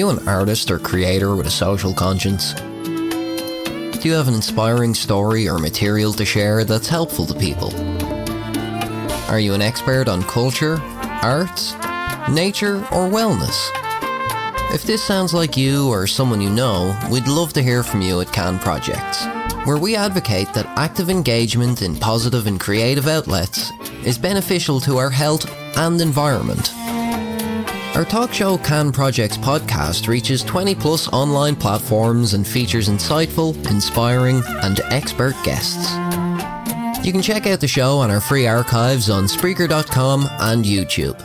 you 0.00 0.08
an 0.08 0.26
artist 0.26 0.70
or 0.70 0.78
creator 0.78 1.36
with 1.36 1.46
a 1.46 1.50
social 1.50 1.92
conscience? 1.92 2.54
Do 2.54 4.08
you 4.08 4.14
have 4.14 4.28
an 4.28 4.34
inspiring 4.34 4.94
story 4.94 5.46
or 5.46 5.58
material 5.58 6.14
to 6.14 6.24
share 6.24 6.64
that's 6.64 6.88
helpful 6.88 7.26
to 7.26 7.34
people? 7.34 7.70
Are 9.28 9.38
you 9.38 9.52
an 9.52 9.60
expert 9.60 10.08
on 10.08 10.22
culture, 10.22 10.80
arts, 11.22 11.74
nature, 12.30 12.76
or 12.76 13.10
wellness? 13.10 13.68
If 14.72 14.84
this 14.84 15.04
sounds 15.04 15.34
like 15.34 15.58
you 15.58 15.90
or 15.90 16.06
someone 16.06 16.40
you 16.40 16.48
know, 16.48 16.98
we'd 17.10 17.28
love 17.28 17.52
to 17.52 17.62
hear 17.62 17.82
from 17.82 18.00
you 18.00 18.22
at 18.22 18.32
Can 18.32 18.58
Projects, 18.58 19.26
where 19.66 19.76
we 19.76 19.96
advocate 19.96 20.54
that 20.54 20.78
active 20.78 21.10
engagement 21.10 21.82
in 21.82 21.94
positive 21.94 22.46
and 22.46 22.58
creative 22.58 23.06
outlets 23.06 23.70
is 24.02 24.16
beneficial 24.16 24.80
to 24.80 24.96
our 24.96 25.10
health 25.10 25.44
and 25.76 26.00
environment. 26.00 26.72
Our 27.94 28.04
talk 28.04 28.32
show 28.32 28.56
Can 28.56 28.92
Projects 28.92 29.36
podcast 29.36 30.06
reaches 30.08 30.42
20 30.44 30.74
plus 30.76 31.08
online 31.08 31.56
platforms 31.56 32.34
and 32.34 32.46
features 32.46 32.88
insightful, 32.88 33.54
inspiring, 33.70 34.42
and 34.62 34.80
expert 34.90 35.34
guests. 35.44 35.90
You 37.04 37.12
can 37.12 37.20
check 37.20 37.46
out 37.46 37.60
the 37.60 37.68
show 37.68 37.98
on 37.98 38.10
our 38.10 38.20
free 38.20 38.46
archives 38.46 39.10
on 39.10 39.24
Spreaker.com 39.24 40.28
and 40.38 40.64
YouTube. 40.64 41.18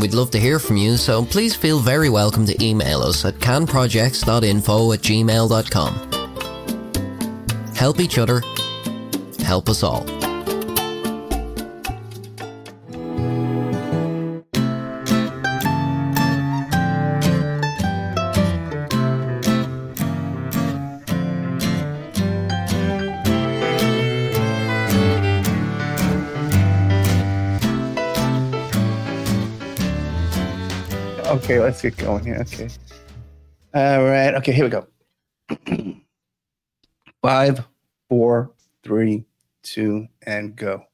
We'd 0.00 0.14
love 0.14 0.30
to 0.32 0.40
hear 0.40 0.58
from 0.58 0.76
you, 0.76 0.96
so 0.96 1.24
please 1.24 1.54
feel 1.54 1.78
very 1.78 2.10
welcome 2.10 2.44
to 2.46 2.62
email 2.64 3.02
us 3.02 3.24
at 3.24 3.34
canprojects.info 3.34 4.92
at 4.92 5.00
gmail.com. 5.00 5.94
Help 7.76 8.00
each 8.00 8.18
other, 8.18 8.42
help 9.38 9.68
us 9.68 9.82
all. 9.82 10.04
Let's 31.62 31.80
get 31.80 31.96
going 31.96 32.24
here. 32.24 32.38
Okay. 32.40 32.68
All 33.74 34.04
right. 34.04 34.34
Okay, 34.34 34.52
here 34.52 34.64
we 34.64 34.70
go. 34.70 34.86
Five, 37.22 37.64
four, 38.08 38.52
three, 38.82 39.24
two, 39.62 40.08
and 40.26 40.56
go. 40.56 40.84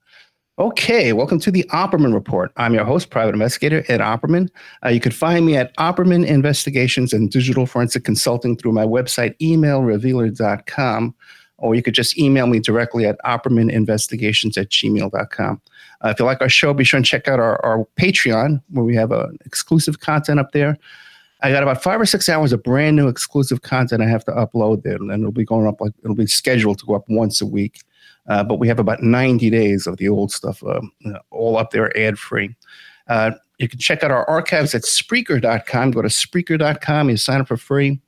Okay, 0.59 1.13
welcome 1.13 1.39
to 1.41 1.51
the 1.51 1.65
Opperman 1.73 2.13
Report. 2.13 2.53
I'm 2.57 2.75
your 2.75 2.85
host, 2.85 3.11
private 3.11 3.33
investigator 3.33 3.85
Ed 3.89 4.01
Opperman. 4.01 4.49
Uh, 4.85 4.89
you 4.89 5.01
can 5.01 5.13
find 5.13 5.47
me 5.47 5.57
at 5.57 5.75
Opperman 5.77 6.27
Investigations 6.27 7.13
and 7.13 7.31
Digital 7.31 7.65
Forensic 7.65 8.05
Consulting 8.05 8.57
through 8.57 8.73
my 8.73 8.85
website, 8.85 9.39
emailrevealer.com, 9.39 11.15
or 11.59 11.75
you 11.75 11.83
could 11.83 11.95
just 11.95 12.19
email 12.19 12.47
me 12.47 12.61
directly 12.61 13.07
at 13.07 13.19
oppermaninvestigations 13.25 14.57
at 14.57 14.71
gmail.com. 14.71 15.61
Uh, 16.05 16.09
if 16.09 16.19
you 16.19 16.25
like 16.25 16.41
our 16.41 16.49
show, 16.49 16.73
be 16.73 16.85
sure 16.85 16.97
and 16.97 17.07
check 17.07 17.29
out 17.29 17.41
our, 17.41 17.65
our 17.65 17.87
Patreon, 18.01 18.63
where 18.71 18.85
we 18.85 18.95
have 18.95 19.13
uh, 19.13 19.29
exclusive 19.45 20.01
content 20.01 20.39
up 20.39 20.53
there. 20.53 20.79
I 21.41 21.51
got 21.53 21.63
about 21.63 21.83
five 21.83 22.01
or 22.01 22.07
six 22.07 22.29
hours 22.29 22.53
of 22.53 22.63
brand 22.63 22.97
new 22.97 23.09
exclusive 23.09 23.63
content 23.63 24.03
I 24.03 24.09
have 24.09 24.25
to 24.25 24.33
upload 24.33 24.83
there, 24.83 24.97
and 24.97 25.11
it'll 25.11 25.31
be 25.31 25.45
going 25.45 25.67
up 25.67 25.81
like 25.81 25.93
it'll 26.03 26.17
be 26.17 26.27
scheduled 26.27 26.79
to 26.79 26.87
go 26.87 26.95
up 26.95 27.05
once 27.09 27.41
a 27.41 27.47
week. 27.47 27.83
Uh, 28.29 28.45
but 28.45 28.57
we 28.57 28.69
have 28.69 28.79
about 28.79 29.03
90 29.03 29.49
days 29.51 29.87
of 29.87 29.97
the 29.97 30.09
old 30.09 30.31
stuff 30.31 30.63
um, 30.65 30.93
all 31.31 31.57
up 31.57 31.71
there 31.71 31.97
ad 31.97 32.19
free. 32.19 32.55
Uh, 33.09 33.31
you 33.59 33.69
can 33.69 33.79
check 33.79 34.05
out 34.05 34.11
our 34.11 34.29
archives 34.29 34.75
at 34.75 34.83
Spreaker.com. 34.83 35.93
Go 35.93 36.03
to 36.03 36.09
Spreaker.com. 36.09 37.11
You 37.11 37.17
sign 37.17 37.41
up 37.41 37.49
for 37.49 37.57
free. 37.57 38.01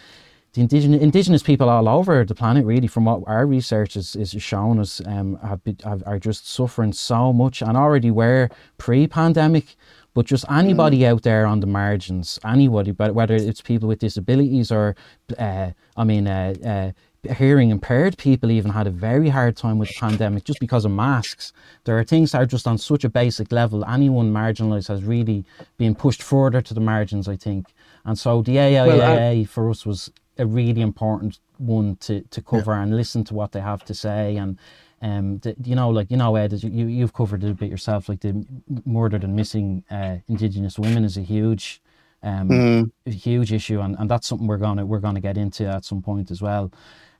the 0.52 0.62
indigenous, 0.62 1.00
indigenous 1.00 1.42
people 1.42 1.68
all 1.68 1.88
over 1.88 2.24
the 2.24 2.34
planet, 2.34 2.64
really, 2.64 2.88
from 2.88 3.04
what 3.04 3.22
our 3.26 3.46
research 3.46 3.96
is, 3.96 4.16
is 4.16 4.30
showing 4.42 4.80
us, 4.80 5.00
um, 5.06 5.38
have, 5.42 5.62
been, 5.62 5.76
have 5.84 6.02
are 6.06 6.18
just 6.18 6.48
suffering 6.48 6.92
so 6.92 7.32
much 7.32 7.62
and 7.62 7.76
already 7.76 8.10
were 8.10 8.48
pre-pandemic. 8.78 9.76
But 10.12 10.26
just 10.26 10.44
anybody 10.50 11.00
mm. 11.00 11.06
out 11.06 11.22
there 11.22 11.46
on 11.46 11.60
the 11.60 11.68
margins, 11.68 12.40
anybody, 12.44 12.90
but 12.90 13.14
whether 13.14 13.36
it's 13.36 13.60
people 13.60 13.86
with 13.86 14.00
disabilities 14.00 14.72
or, 14.72 14.96
uh, 15.38 15.70
I 15.96 16.02
mean, 16.02 16.26
uh, 16.26 16.54
uh, 16.66 17.32
hearing 17.34 17.70
impaired 17.70 18.18
people 18.18 18.50
even 18.50 18.72
had 18.72 18.88
a 18.88 18.90
very 18.90 19.28
hard 19.28 19.56
time 19.56 19.78
with 19.78 19.90
the 19.90 19.94
pandemic 19.94 20.42
just 20.42 20.58
because 20.58 20.84
of 20.84 20.90
masks. 20.90 21.52
There 21.84 21.96
are 21.96 22.02
things 22.02 22.32
that 22.32 22.42
are 22.42 22.46
just 22.46 22.66
on 22.66 22.78
such 22.78 23.04
a 23.04 23.08
basic 23.08 23.52
level. 23.52 23.84
Anyone 23.84 24.32
marginalised 24.32 24.88
has 24.88 25.04
really 25.04 25.44
been 25.76 25.94
pushed 25.94 26.24
further 26.24 26.60
to 26.60 26.74
the 26.74 26.80
margins, 26.80 27.28
I 27.28 27.36
think. 27.36 27.68
And 28.04 28.18
so 28.18 28.42
the 28.42 28.58
AIA 28.58 28.86
well, 28.86 29.44
for 29.44 29.70
us 29.70 29.86
was 29.86 30.10
a 30.40 30.46
really 30.46 30.80
important 30.80 31.38
one 31.58 31.96
to, 31.96 32.22
to 32.22 32.42
cover 32.42 32.72
yeah. 32.72 32.82
and 32.82 32.96
listen 32.96 33.24
to 33.24 33.34
what 33.34 33.52
they 33.52 33.60
have 33.60 33.84
to 33.84 33.94
say 33.94 34.36
and 34.36 34.58
um, 35.02 35.38
the, 35.38 35.56
you 35.64 35.74
know, 35.74 35.88
like 35.88 36.10
you 36.10 36.16
know, 36.16 36.36
Ed, 36.36 36.52
you 36.62 36.86
you've 36.86 37.14
covered 37.14 37.42
it 37.42 37.50
a 37.50 37.54
bit 37.54 37.70
yourself. 37.70 38.08
Like 38.08 38.20
the 38.20 38.44
murdered 38.84 39.24
and 39.24 39.34
missing 39.34 39.82
uh, 39.90 40.16
Indigenous 40.28 40.78
women 40.78 41.04
is 41.04 41.16
a 41.16 41.22
huge, 41.22 41.80
um, 42.22 42.48
mm. 42.50 42.90
huge 43.06 43.52
issue, 43.52 43.80
and, 43.80 43.96
and 43.98 44.10
that's 44.10 44.26
something 44.28 44.46
we're 44.46 44.58
gonna 44.58 44.84
we're 44.84 45.00
gonna 45.00 45.20
get 45.20 45.38
into 45.38 45.66
at 45.66 45.86
some 45.86 46.02
point 46.02 46.30
as 46.30 46.42
well. 46.42 46.70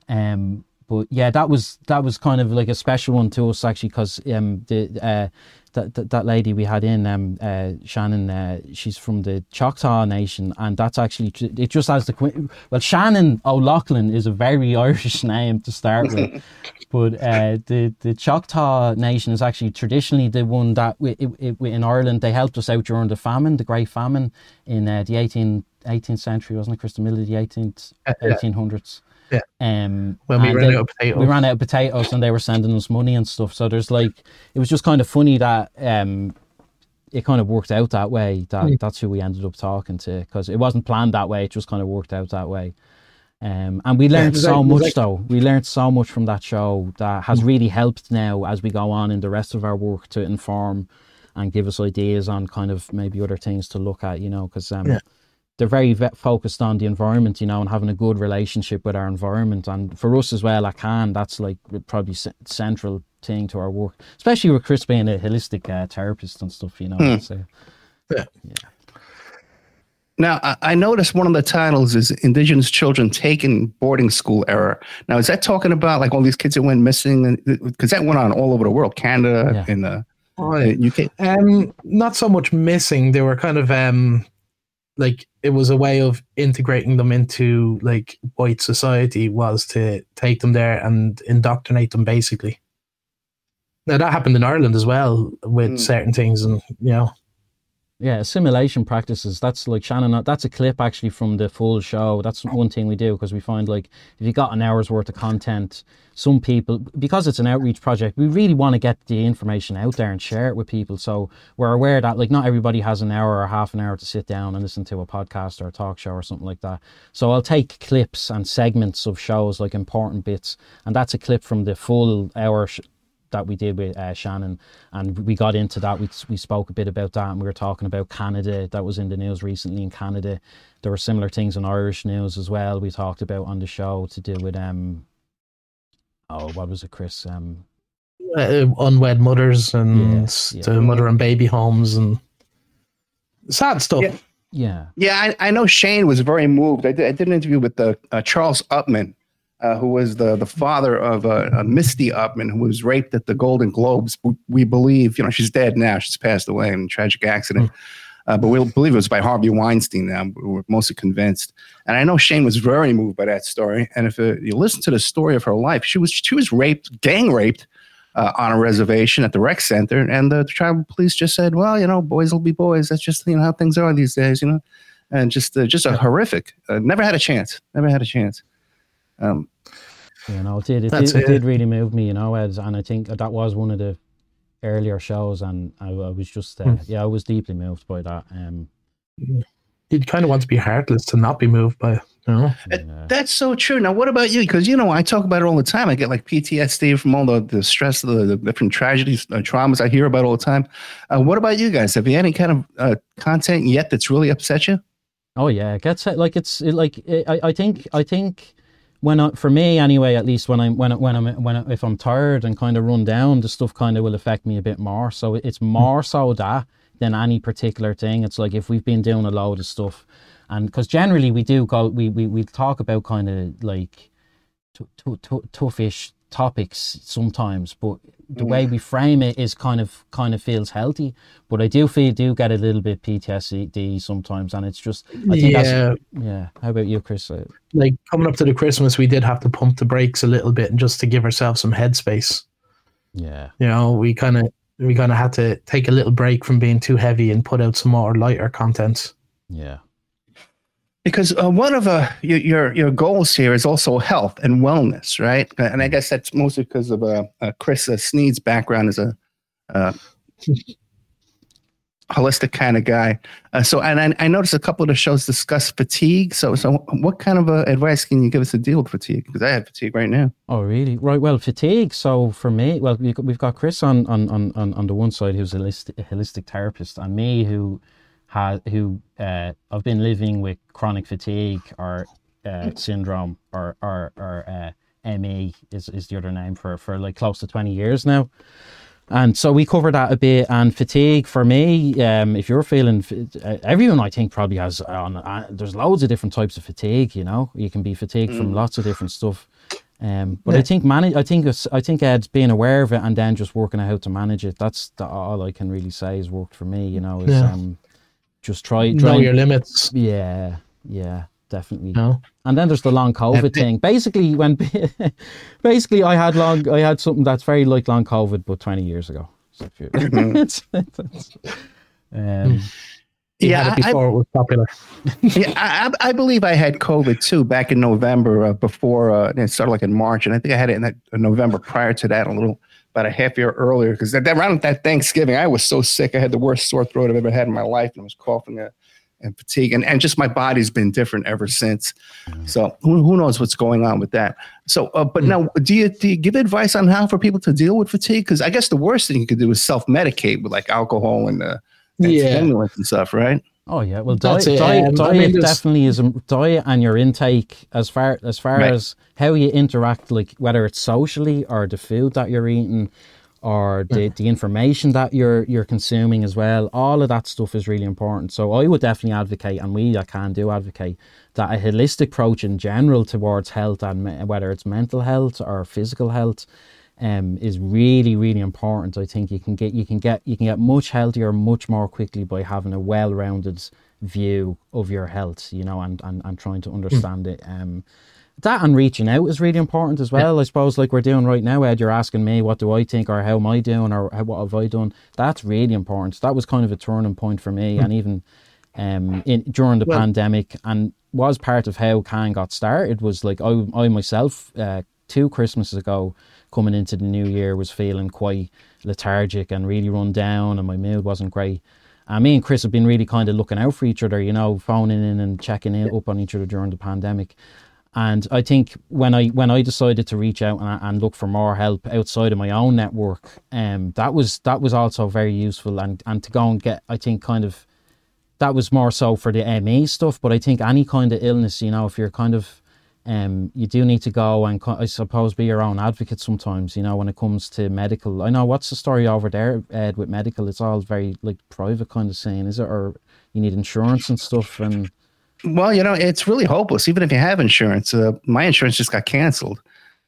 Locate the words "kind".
2.19-2.39, 34.83-34.99, 37.23-37.39, 41.67-41.81, 52.47-52.69, 83.35-83.57, 190.07-190.23, 202.31-202.51, 212.55-212.77, 213.73-213.97, 223.03-223.27, 229.53-229.81, 230.11-230.33, 244.13-244.37, 244.95-245.11, 262.51-262.75, 267.19-267.39, 396.45-396.65, 413.05-413.29, 427.21-427.43, 430.85-431.11, 432.09-432.33, 441.89-442.09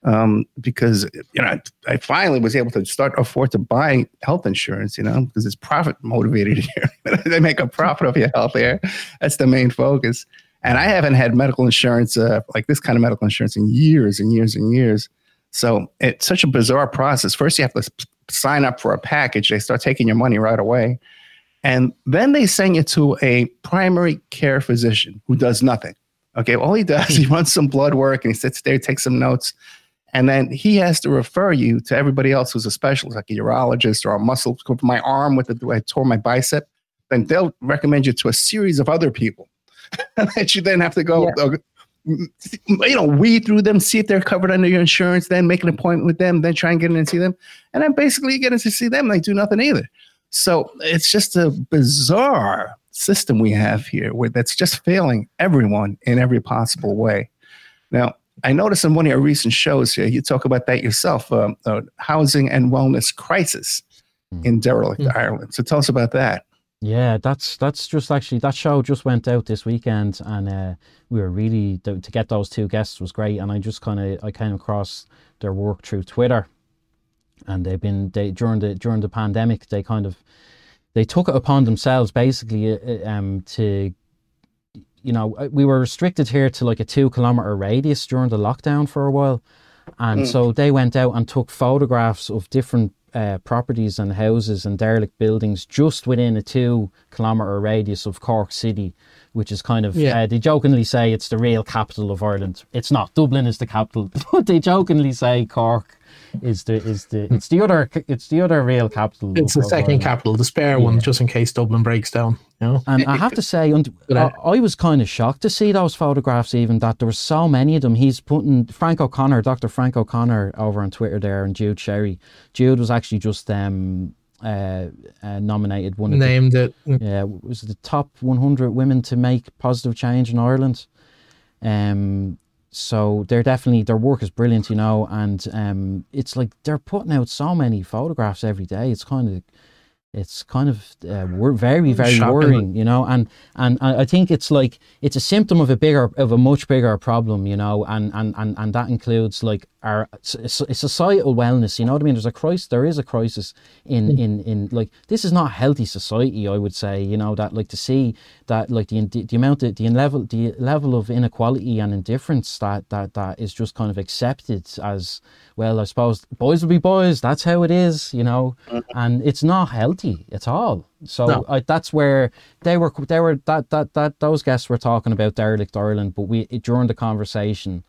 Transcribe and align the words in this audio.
um, 0.05 0.45
because 0.59 1.09
you 1.33 1.41
know 1.41 1.59
I 1.87 1.97
finally 1.97 2.39
was 2.39 2.55
able 2.55 2.71
to 2.71 2.85
start 2.85 3.13
afford 3.17 3.51
to 3.51 3.57
buy 3.57 4.07
health 4.21 4.45
insurance. 4.45 4.97
You 4.97 5.05
know, 5.05 5.25
because 5.25 5.45
it's 5.45 5.55
profit 5.55 5.95
motivated 6.01 6.57
here. 6.75 7.15
they 7.25 7.39
make 7.39 7.59
a 7.59 7.67
profit 7.67 8.07
off 8.07 8.17
your 8.17 8.29
health 8.35 8.53
here. 8.53 8.79
That's 9.21 9.37
the 9.37 9.47
main 9.47 9.69
focus. 9.69 10.25
And 10.63 10.77
I 10.77 10.83
haven't 10.83 11.15
had 11.15 11.35
medical 11.35 11.65
insurance 11.65 12.15
uh, 12.15 12.41
like 12.55 12.67
this 12.67 12.79
kind 12.79 12.95
of 12.95 13.01
medical 13.01 13.25
insurance 13.25 13.55
in 13.55 13.67
years 13.67 14.19
and 14.19 14.31
years 14.31 14.55
and 14.55 14.73
years. 14.73 15.09
So 15.51 15.91
it's 15.99 16.25
such 16.25 16.43
a 16.43 16.47
bizarre 16.47 16.87
process. 16.87 17.35
First, 17.35 17.59
you 17.59 17.63
have 17.63 17.73
to 17.73 17.89
sign 18.29 18.65
up 18.65 18.79
for 18.79 18.93
a 18.93 18.97
package. 18.97 19.49
They 19.49 19.59
start 19.59 19.81
taking 19.81 20.07
your 20.07 20.15
money 20.15 20.39
right 20.39 20.59
away. 20.59 20.99
And 21.63 21.93
then 22.05 22.31
they 22.31 22.45
send 22.45 22.75
you 22.75 22.83
to 22.83 23.17
a 23.21 23.45
primary 23.63 24.19
care 24.29 24.61
physician 24.61 25.21
who 25.27 25.35
does 25.35 25.61
nothing. 25.61 25.95
Okay, 26.35 26.55
all 26.55 26.73
he 26.73 26.83
does, 26.83 27.07
he 27.15 27.25
runs 27.25 27.53
some 27.53 27.67
blood 27.67 27.93
work 27.93 28.25
and 28.25 28.33
he 28.33 28.39
sits 28.39 28.61
there, 28.61 28.79
takes 28.79 29.03
some 29.03 29.19
notes, 29.19 29.53
and 30.13 30.29
then 30.29 30.51
he 30.51 30.77
has 30.77 30.99
to 31.01 31.09
refer 31.09 31.51
you 31.51 31.79
to 31.81 31.95
everybody 31.95 32.31
else 32.31 32.51
who's 32.51 32.65
a 32.65 32.71
specialist, 32.71 33.15
like 33.15 33.29
a 33.29 33.33
urologist 33.33 34.05
or 34.05 34.13
a 34.13 34.19
muscle. 34.19 34.57
My 34.81 34.99
arm 34.99 35.35
with 35.35 35.47
the 35.47 35.69
I 35.69 35.79
tore 35.79 36.05
my 36.05 36.17
bicep, 36.17 36.67
then 37.09 37.25
they'll 37.25 37.53
recommend 37.61 38.05
you 38.05 38.13
to 38.13 38.27
a 38.27 38.33
series 38.33 38.79
of 38.79 38.89
other 38.89 39.11
people 39.11 39.49
that 40.15 40.55
you 40.55 40.61
then 40.61 40.79
have 40.79 40.95
to 40.95 41.03
go. 41.03 41.29
uh, 41.39 41.57
you 42.05 42.27
know, 42.95 43.03
weed 43.03 43.45
through 43.45 43.61
them, 43.61 43.79
see 43.79 43.99
if 43.99 44.07
they're 44.07 44.19
covered 44.21 44.51
under 44.51 44.67
your 44.67 44.81
insurance, 44.81 45.29
then 45.29 45.47
make 45.47 45.63
an 45.63 45.69
appointment 45.69 46.05
with 46.05 46.17
them, 46.17 46.41
then 46.41 46.53
try 46.53 46.71
and 46.71 46.79
get 46.81 46.91
in 46.91 46.97
and 46.97 47.07
see 47.07 47.17
them. 47.17 47.33
And 47.73 47.81
then 47.81 47.93
basically 47.93 48.33
you 48.33 48.39
get 48.39 48.51
in 48.51 48.59
to 48.59 48.71
see 48.71 48.89
them, 48.89 49.09
and 49.09 49.13
they 49.13 49.21
do 49.21 49.33
nothing 49.33 49.61
either. 49.61 49.89
So 50.29 50.69
it's 50.81 51.09
just 51.11 51.35
a 51.37 51.49
bizarre 51.49 52.75
system 52.91 53.39
we 53.39 53.51
have 53.51 53.87
here 53.87 54.13
where 54.13 54.29
that's 54.29 54.55
just 54.55 54.83
failing 54.83 55.29
everyone 55.39 55.97
in 56.03 56.19
every 56.19 56.41
possible 56.41 56.95
way. 56.95 57.29
Now, 57.91 58.15
I 58.43 58.51
noticed 58.51 58.83
in 58.83 58.95
one 58.95 59.05
of 59.05 59.09
your 59.11 59.19
recent 59.19 59.53
shows 59.53 59.93
here, 59.93 60.05
you 60.07 60.21
talk 60.21 60.43
about 60.43 60.65
that 60.65 60.83
yourself, 60.83 61.31
um, 61.31 61.55
uh, 61.65 61.81
housing 61.97 62.49
and 62.49 62.71
wellness 62.71 63.15
crisis 63.15 63.81
in 64.43 64.59
derelict 64.59 64.99
Mm. 65.01 65.15
Ireland. 65.15 65.53
So 65.53 65.61
tell 65.63 65.77
us 65.77 65.87
about 65.89 66.11
that. 66.11 66.45
Yeah, 66.83 67.17
that's 67.17 67.55
that's 67.55 67.87
just 67.87 68.11
actually 68.11 68.39
that 68.39 68.55
show 68.55 68.81
just 68.81 69.05
went 69.05 69.25
out 69.25 69.45
this 69.45 69.63
weekend, 69.63 70.19
and 70.25 70.49
uh, 70.49 70.75
we 71.09 71.21
were 71.21 71.29
really 71.29 71.77
to, 71.85 72.01
to 72.01 72.11
get 72.11 72.27
those 72.27 72.49
two 72.49 72.67
guests 72.67 72.99
was 72.99 73.13
great. 73.13 73.37
And 73.37 73.53
I 73.53 73.59
just 73.59 73.79
kind 73.79 74.01
of 74.01 74.21
I 74.21 74.31
came 74.31 74.53
across 74.53 75.05
their 75.39 75.53
work 75.53 75.83
through 75.83 76.03
Twitter, 76.03 76.45
and 77.47 77.65
they've 77.65 77.79
been 77.79 78.09
they 78.09 78.31
during 78.31 78.59
the 78.59 78.75
during 78.75 78.99
the 78.99 79.07
pandemic 79.07 79.67
they 79.67 79.81
kind 79.81 80.05
of 80.05 80.17
they 80.93 81.05
took 81.05 81.29
it 81.29 81.35
upon 81.37 81.63
themselves 81.63 82.11
basically 82.11 82.73
uh, 82.73 82.77
uh, 82.85 83.09
um, 83.09 83.41
to 83.43 83.93
you 85.03 85.13
know 85.13 85.35
uh, 85.35 85.47
we 85.53 85.63
were 85.63 85.79
restricted 85.79 86.27
here 86.27 86.49
to 86.49 86.65
like 86.65 86.81
a 86.81 86.85
two 86.85 87.09
kilometer 87.09 87.55
radius 87.55 88.05
during 88.05 88.27
the 88.27 88.37
lockdown 88.37 88.89
for 88.89 89.05
a 89.05 89.11
while 89.11 89.41
and 89.99 90.21
mm. 90.21 90.27
so 90.27 90.51
they 90.51 90.69
went 90.69 90.97
out 90.97 91.13
and 91.13 91.29
took 91.29 91.49
photographs 91.49 92.29
of 92.29 92.49
different 92.49 92.93
uh, 93.13 93.37
properties 93.39 93.99
and 93.99 94.13
houses 94.13 94.65
and 94.65 94.77
derelict 94.77 95.17
buildings 95.17 95.65
just 95.65 96.07
within 96.07 96.35
a 96.37 96.41
two 96.41 96.91
kilometre 97.11 97.59
radius 97.59 98.05
of 98.05 98.19
Cork 98.19 98.51
City, 98.51 98.93
which 99.33 99.51
is 99.51 99.61
kind 99.61 99.85
of, 99.85 99.95
yeah. 99.95 100.21
uh, 100.21 100.27
they 100.27 100.39
jokingly 100.39 100.83
say 100.83 101.11
it's 101.11 101.29
the 101.29 101.37
real 101.37 101.63
capital 101.63 102.11
of 102.11 102.23
Ireland. 102.23 102.63
It's 102.73 102.91
not. 102.91 103.13
Dublin 103.13 103.47
is 103.47 103.57
the 103.57 103.67
capital, 103.67 104.11
but 104.31 104.45
they 104.45 104.59
jokingly 104.59 105.11
say 105.11 105.45
Cork 105.45 105.97
is 106.41 106.63
the 106.63 106.73
is 106.73 107.05
the 107.05 107.33
it's 107.33 107.47
the 107.47 107.61
other 107.61 107.89
it's 108.07 108.27
the 108.27 108.41
other 108.41 108.63
real 108.63 108.89
capital. 108.89 109.37
It's 109.37 109.53
the 109.53 109.63
second 109.63 109.99
capital, 109.99 110.35
the 110.35 110.45
spare 110.45 110.77
yeah. 110.77 110.83
one, 110.83 110.99
just 110.99 111.21
in 111.21 111.27
case 111.27 111.51
Dublin 111.51 111.83
breaks 111.83 112.11
down. 112.11 112.37
You 112.59 112.67
know? 112.67 112.83
And 112.87 113.05
I 113.05 113.17
have 113.17 113.33
to 113.33 113.41
say, 113.41 113.73
I, 113.73 114.31
I 114.43 114.59
was 114.59 114.75
kind 114.75 115.01
of 115.01 115.09
shocked 115.09 115.41
to 115.41 115.49
see 115.49 115.71
those 115.71 115.95
photographs. 115.95 116.55
Even 116.55 116.79
that 116.79 116.99
there 116.99 117.05
were 117.05 117.11
so 117.11 117.47
many 117.47 117.75
of 117.75 117.81
them. 117.81 117.95
He's 117.95 118.19
putting 118.19 118.65
Frank 118.67 119.01
O'Connor, 119.01 119.41
Dr. 119.41 119.67
Frank 119.67 119.97
O'Connor, 119.97 120.53
over 120.57 120.81
on 120.81 120.91
Twitter 120.91 121.19
there, 121.19 121.43
and 121.43 121.55
Jude 121.55 121.79
Sherry. 121.79 122.19
Jude 122.53 122.79
was 122.79 122.89
actually 122.89 123.19
just 123.19 123.49
um, 123.51 124.15
uh, 124.43 124.87
uh, 125.21 125.39
nominated 125.39 125.97
one 125.97 126.17
named 126.17 126.53
the, 126.53 126.73
it. 126.85 127.01
Yeah, 127.01 127.23
was 127.23 127.61
the 127.61 127.75
top 127.75 128.09
100 128.21 128.71
women 128.71 129.01
to 129.03 129.15
make 129.15 129.57
positive 129.57 129.95
change 129.95 130.31
in 130.31 130.39
Ireland. 130.39 130.85
Um, 131.61 132.37
so 132.75 133.25
they're 133.27 133.43
definitely 133.43 133.83
their 133.83 133.97
work 133.97 134.23
is 134.23 134.29
brilliant, 134.29 134.69
you 134.69 134.75
know, 134.75 135.07
and 135.09 135.47
um, 135.53 136.05
it's 136.11 136.35
like 136.35 136.51
they're 136.63 136.79
putting 136.79 137.11
out 137.11 137.29
so 137.29 137.53
many 137.55 137.83
photographs 137.83 138.43
every 138.43 138.65
day. 138.65 138.91
It's 138.91 139.03
kind 139.03 139.29
of 139.29 139.43
it's 140.13 140.43
kind 140.43 140.69
of 140.69 140.95
uh, 141.09 141.27
we're 141.31 141.51
very 141.53 141.91
very 141.91 142.13
Shocking. 142.13 142.33
worrying 142.33 142.75
you 142.75 142.83
know 142.83 143.03
and 143.05 143.27
and 143.55 143.79
i 143.81 144.05
think 144.05 144.29
it's 144.29 144.51
like 144.51 144.77
it's 145.01 145.15
a 145.15 145.19
symptom 145.19 145.59
of 145.59 145.69
a 145.69 145.75
bigger 145.75 146.11
of 146.17 146.31
a 146.31 146.37
much 146.37 146.67
bigger 146.67 146.95
problem 146.97 147.47
you 147.47 147.57
know 147.57 147.83
and 147.85 148.13
and 148.13 148.35
and, 148.37 148.55
and 148.57 148.73
that 148.73 148.89
includes 148.89 149.41
like 149.41 149.67
our 149.83 150.07
societal 150.23 151.35
wellness 151.35 151.77
you 151.77 151.85
know 151.85 151.93
what 151.93 152.01
i 152.01 152.05
mean 152.05 152.13
there's 152.15 152.25
a 152.25 152.31
crisis 152.31 152.67
there 152.67 152.85
is 152.85 152.97
a 152.97 153.03
crisis 153.03 153.53
in 153.85 154.07
mm. 154.07 154.19
in 154.19 154.39
in 154.41 154.69
like 154.71 154.89
this 155.09 155.25
is 155.25 155.31
not 155.33 155.51
healthy 155.51 155.85
society 155.85 156.47
i 156.47 156.57
would 156.57 156.73
say 156.73 157.03
you 157.03 157.17
know 157.17 157.35
that 157.35 157.53
like 157.53 157.67
to 157.67 157.75
see 157.75 158.15
that 158.47 158.71
like 158.71 158.87
the 158.87 159.05
the 159.05 159.35
amount 159.35 159.61
of 159.61 159.75
the 159.75 159.89
level 159.89 160.23
the 160.23 160.53
level 160.57 160.95
of 160.95 161.09
inequality 161.09 161.79
and 161.79 161.93
indifference 161.93 162.57
that 162.59 162.89
that 162.89 163.13
that 163.13 163.37
is 163.39 163.53
just 163.53 163.75
kind 163.75 163.91
of 163.91 163.97
accepted 163.97 164.65
as 164.81 165.19
well 165.57 165.79
i 165.79 165.83
suppose 165.83 166.25
boys 166.37 166.61
will 166.61 166.69
be 166.69 166.77
boys 166.77 167.19
that's 167.19 167.43
how 167.43 167.61
it 167.63 167.71
is 167.71 168.13
you 168.13 168.23
know 168.23 168.55
mm-hmm. 168.67 168.97
and 168.97 169.21
it's 169.23 169.43
not 169.43 169.65
healthy 169.65 170.25
at 170.31 170.47
all 170.47 170.87
so 171.03 171.25
no. 171.25 171.45
I, 171.49 171.59
that's 171.59 171.91
where 171.91 172.31
they 172.61 172.77
were 172.77 172.93
they 173.09 173.19
were 173.19 173.35
that 173.45 173.69
that 173.71 173.93
that 173.93 174.21
those 174.21 174.43
guests 174.43 174.69
were 174.69 174.77
talking 174.77 175.11
about 175.11 175.35
derelict 175.35 175.75
ireland 175.75 176.15
but 176.15 176.23
we 176.23 176.45
during 176.45 176.87
the 176.87 176.93
conversation 176.93 177.83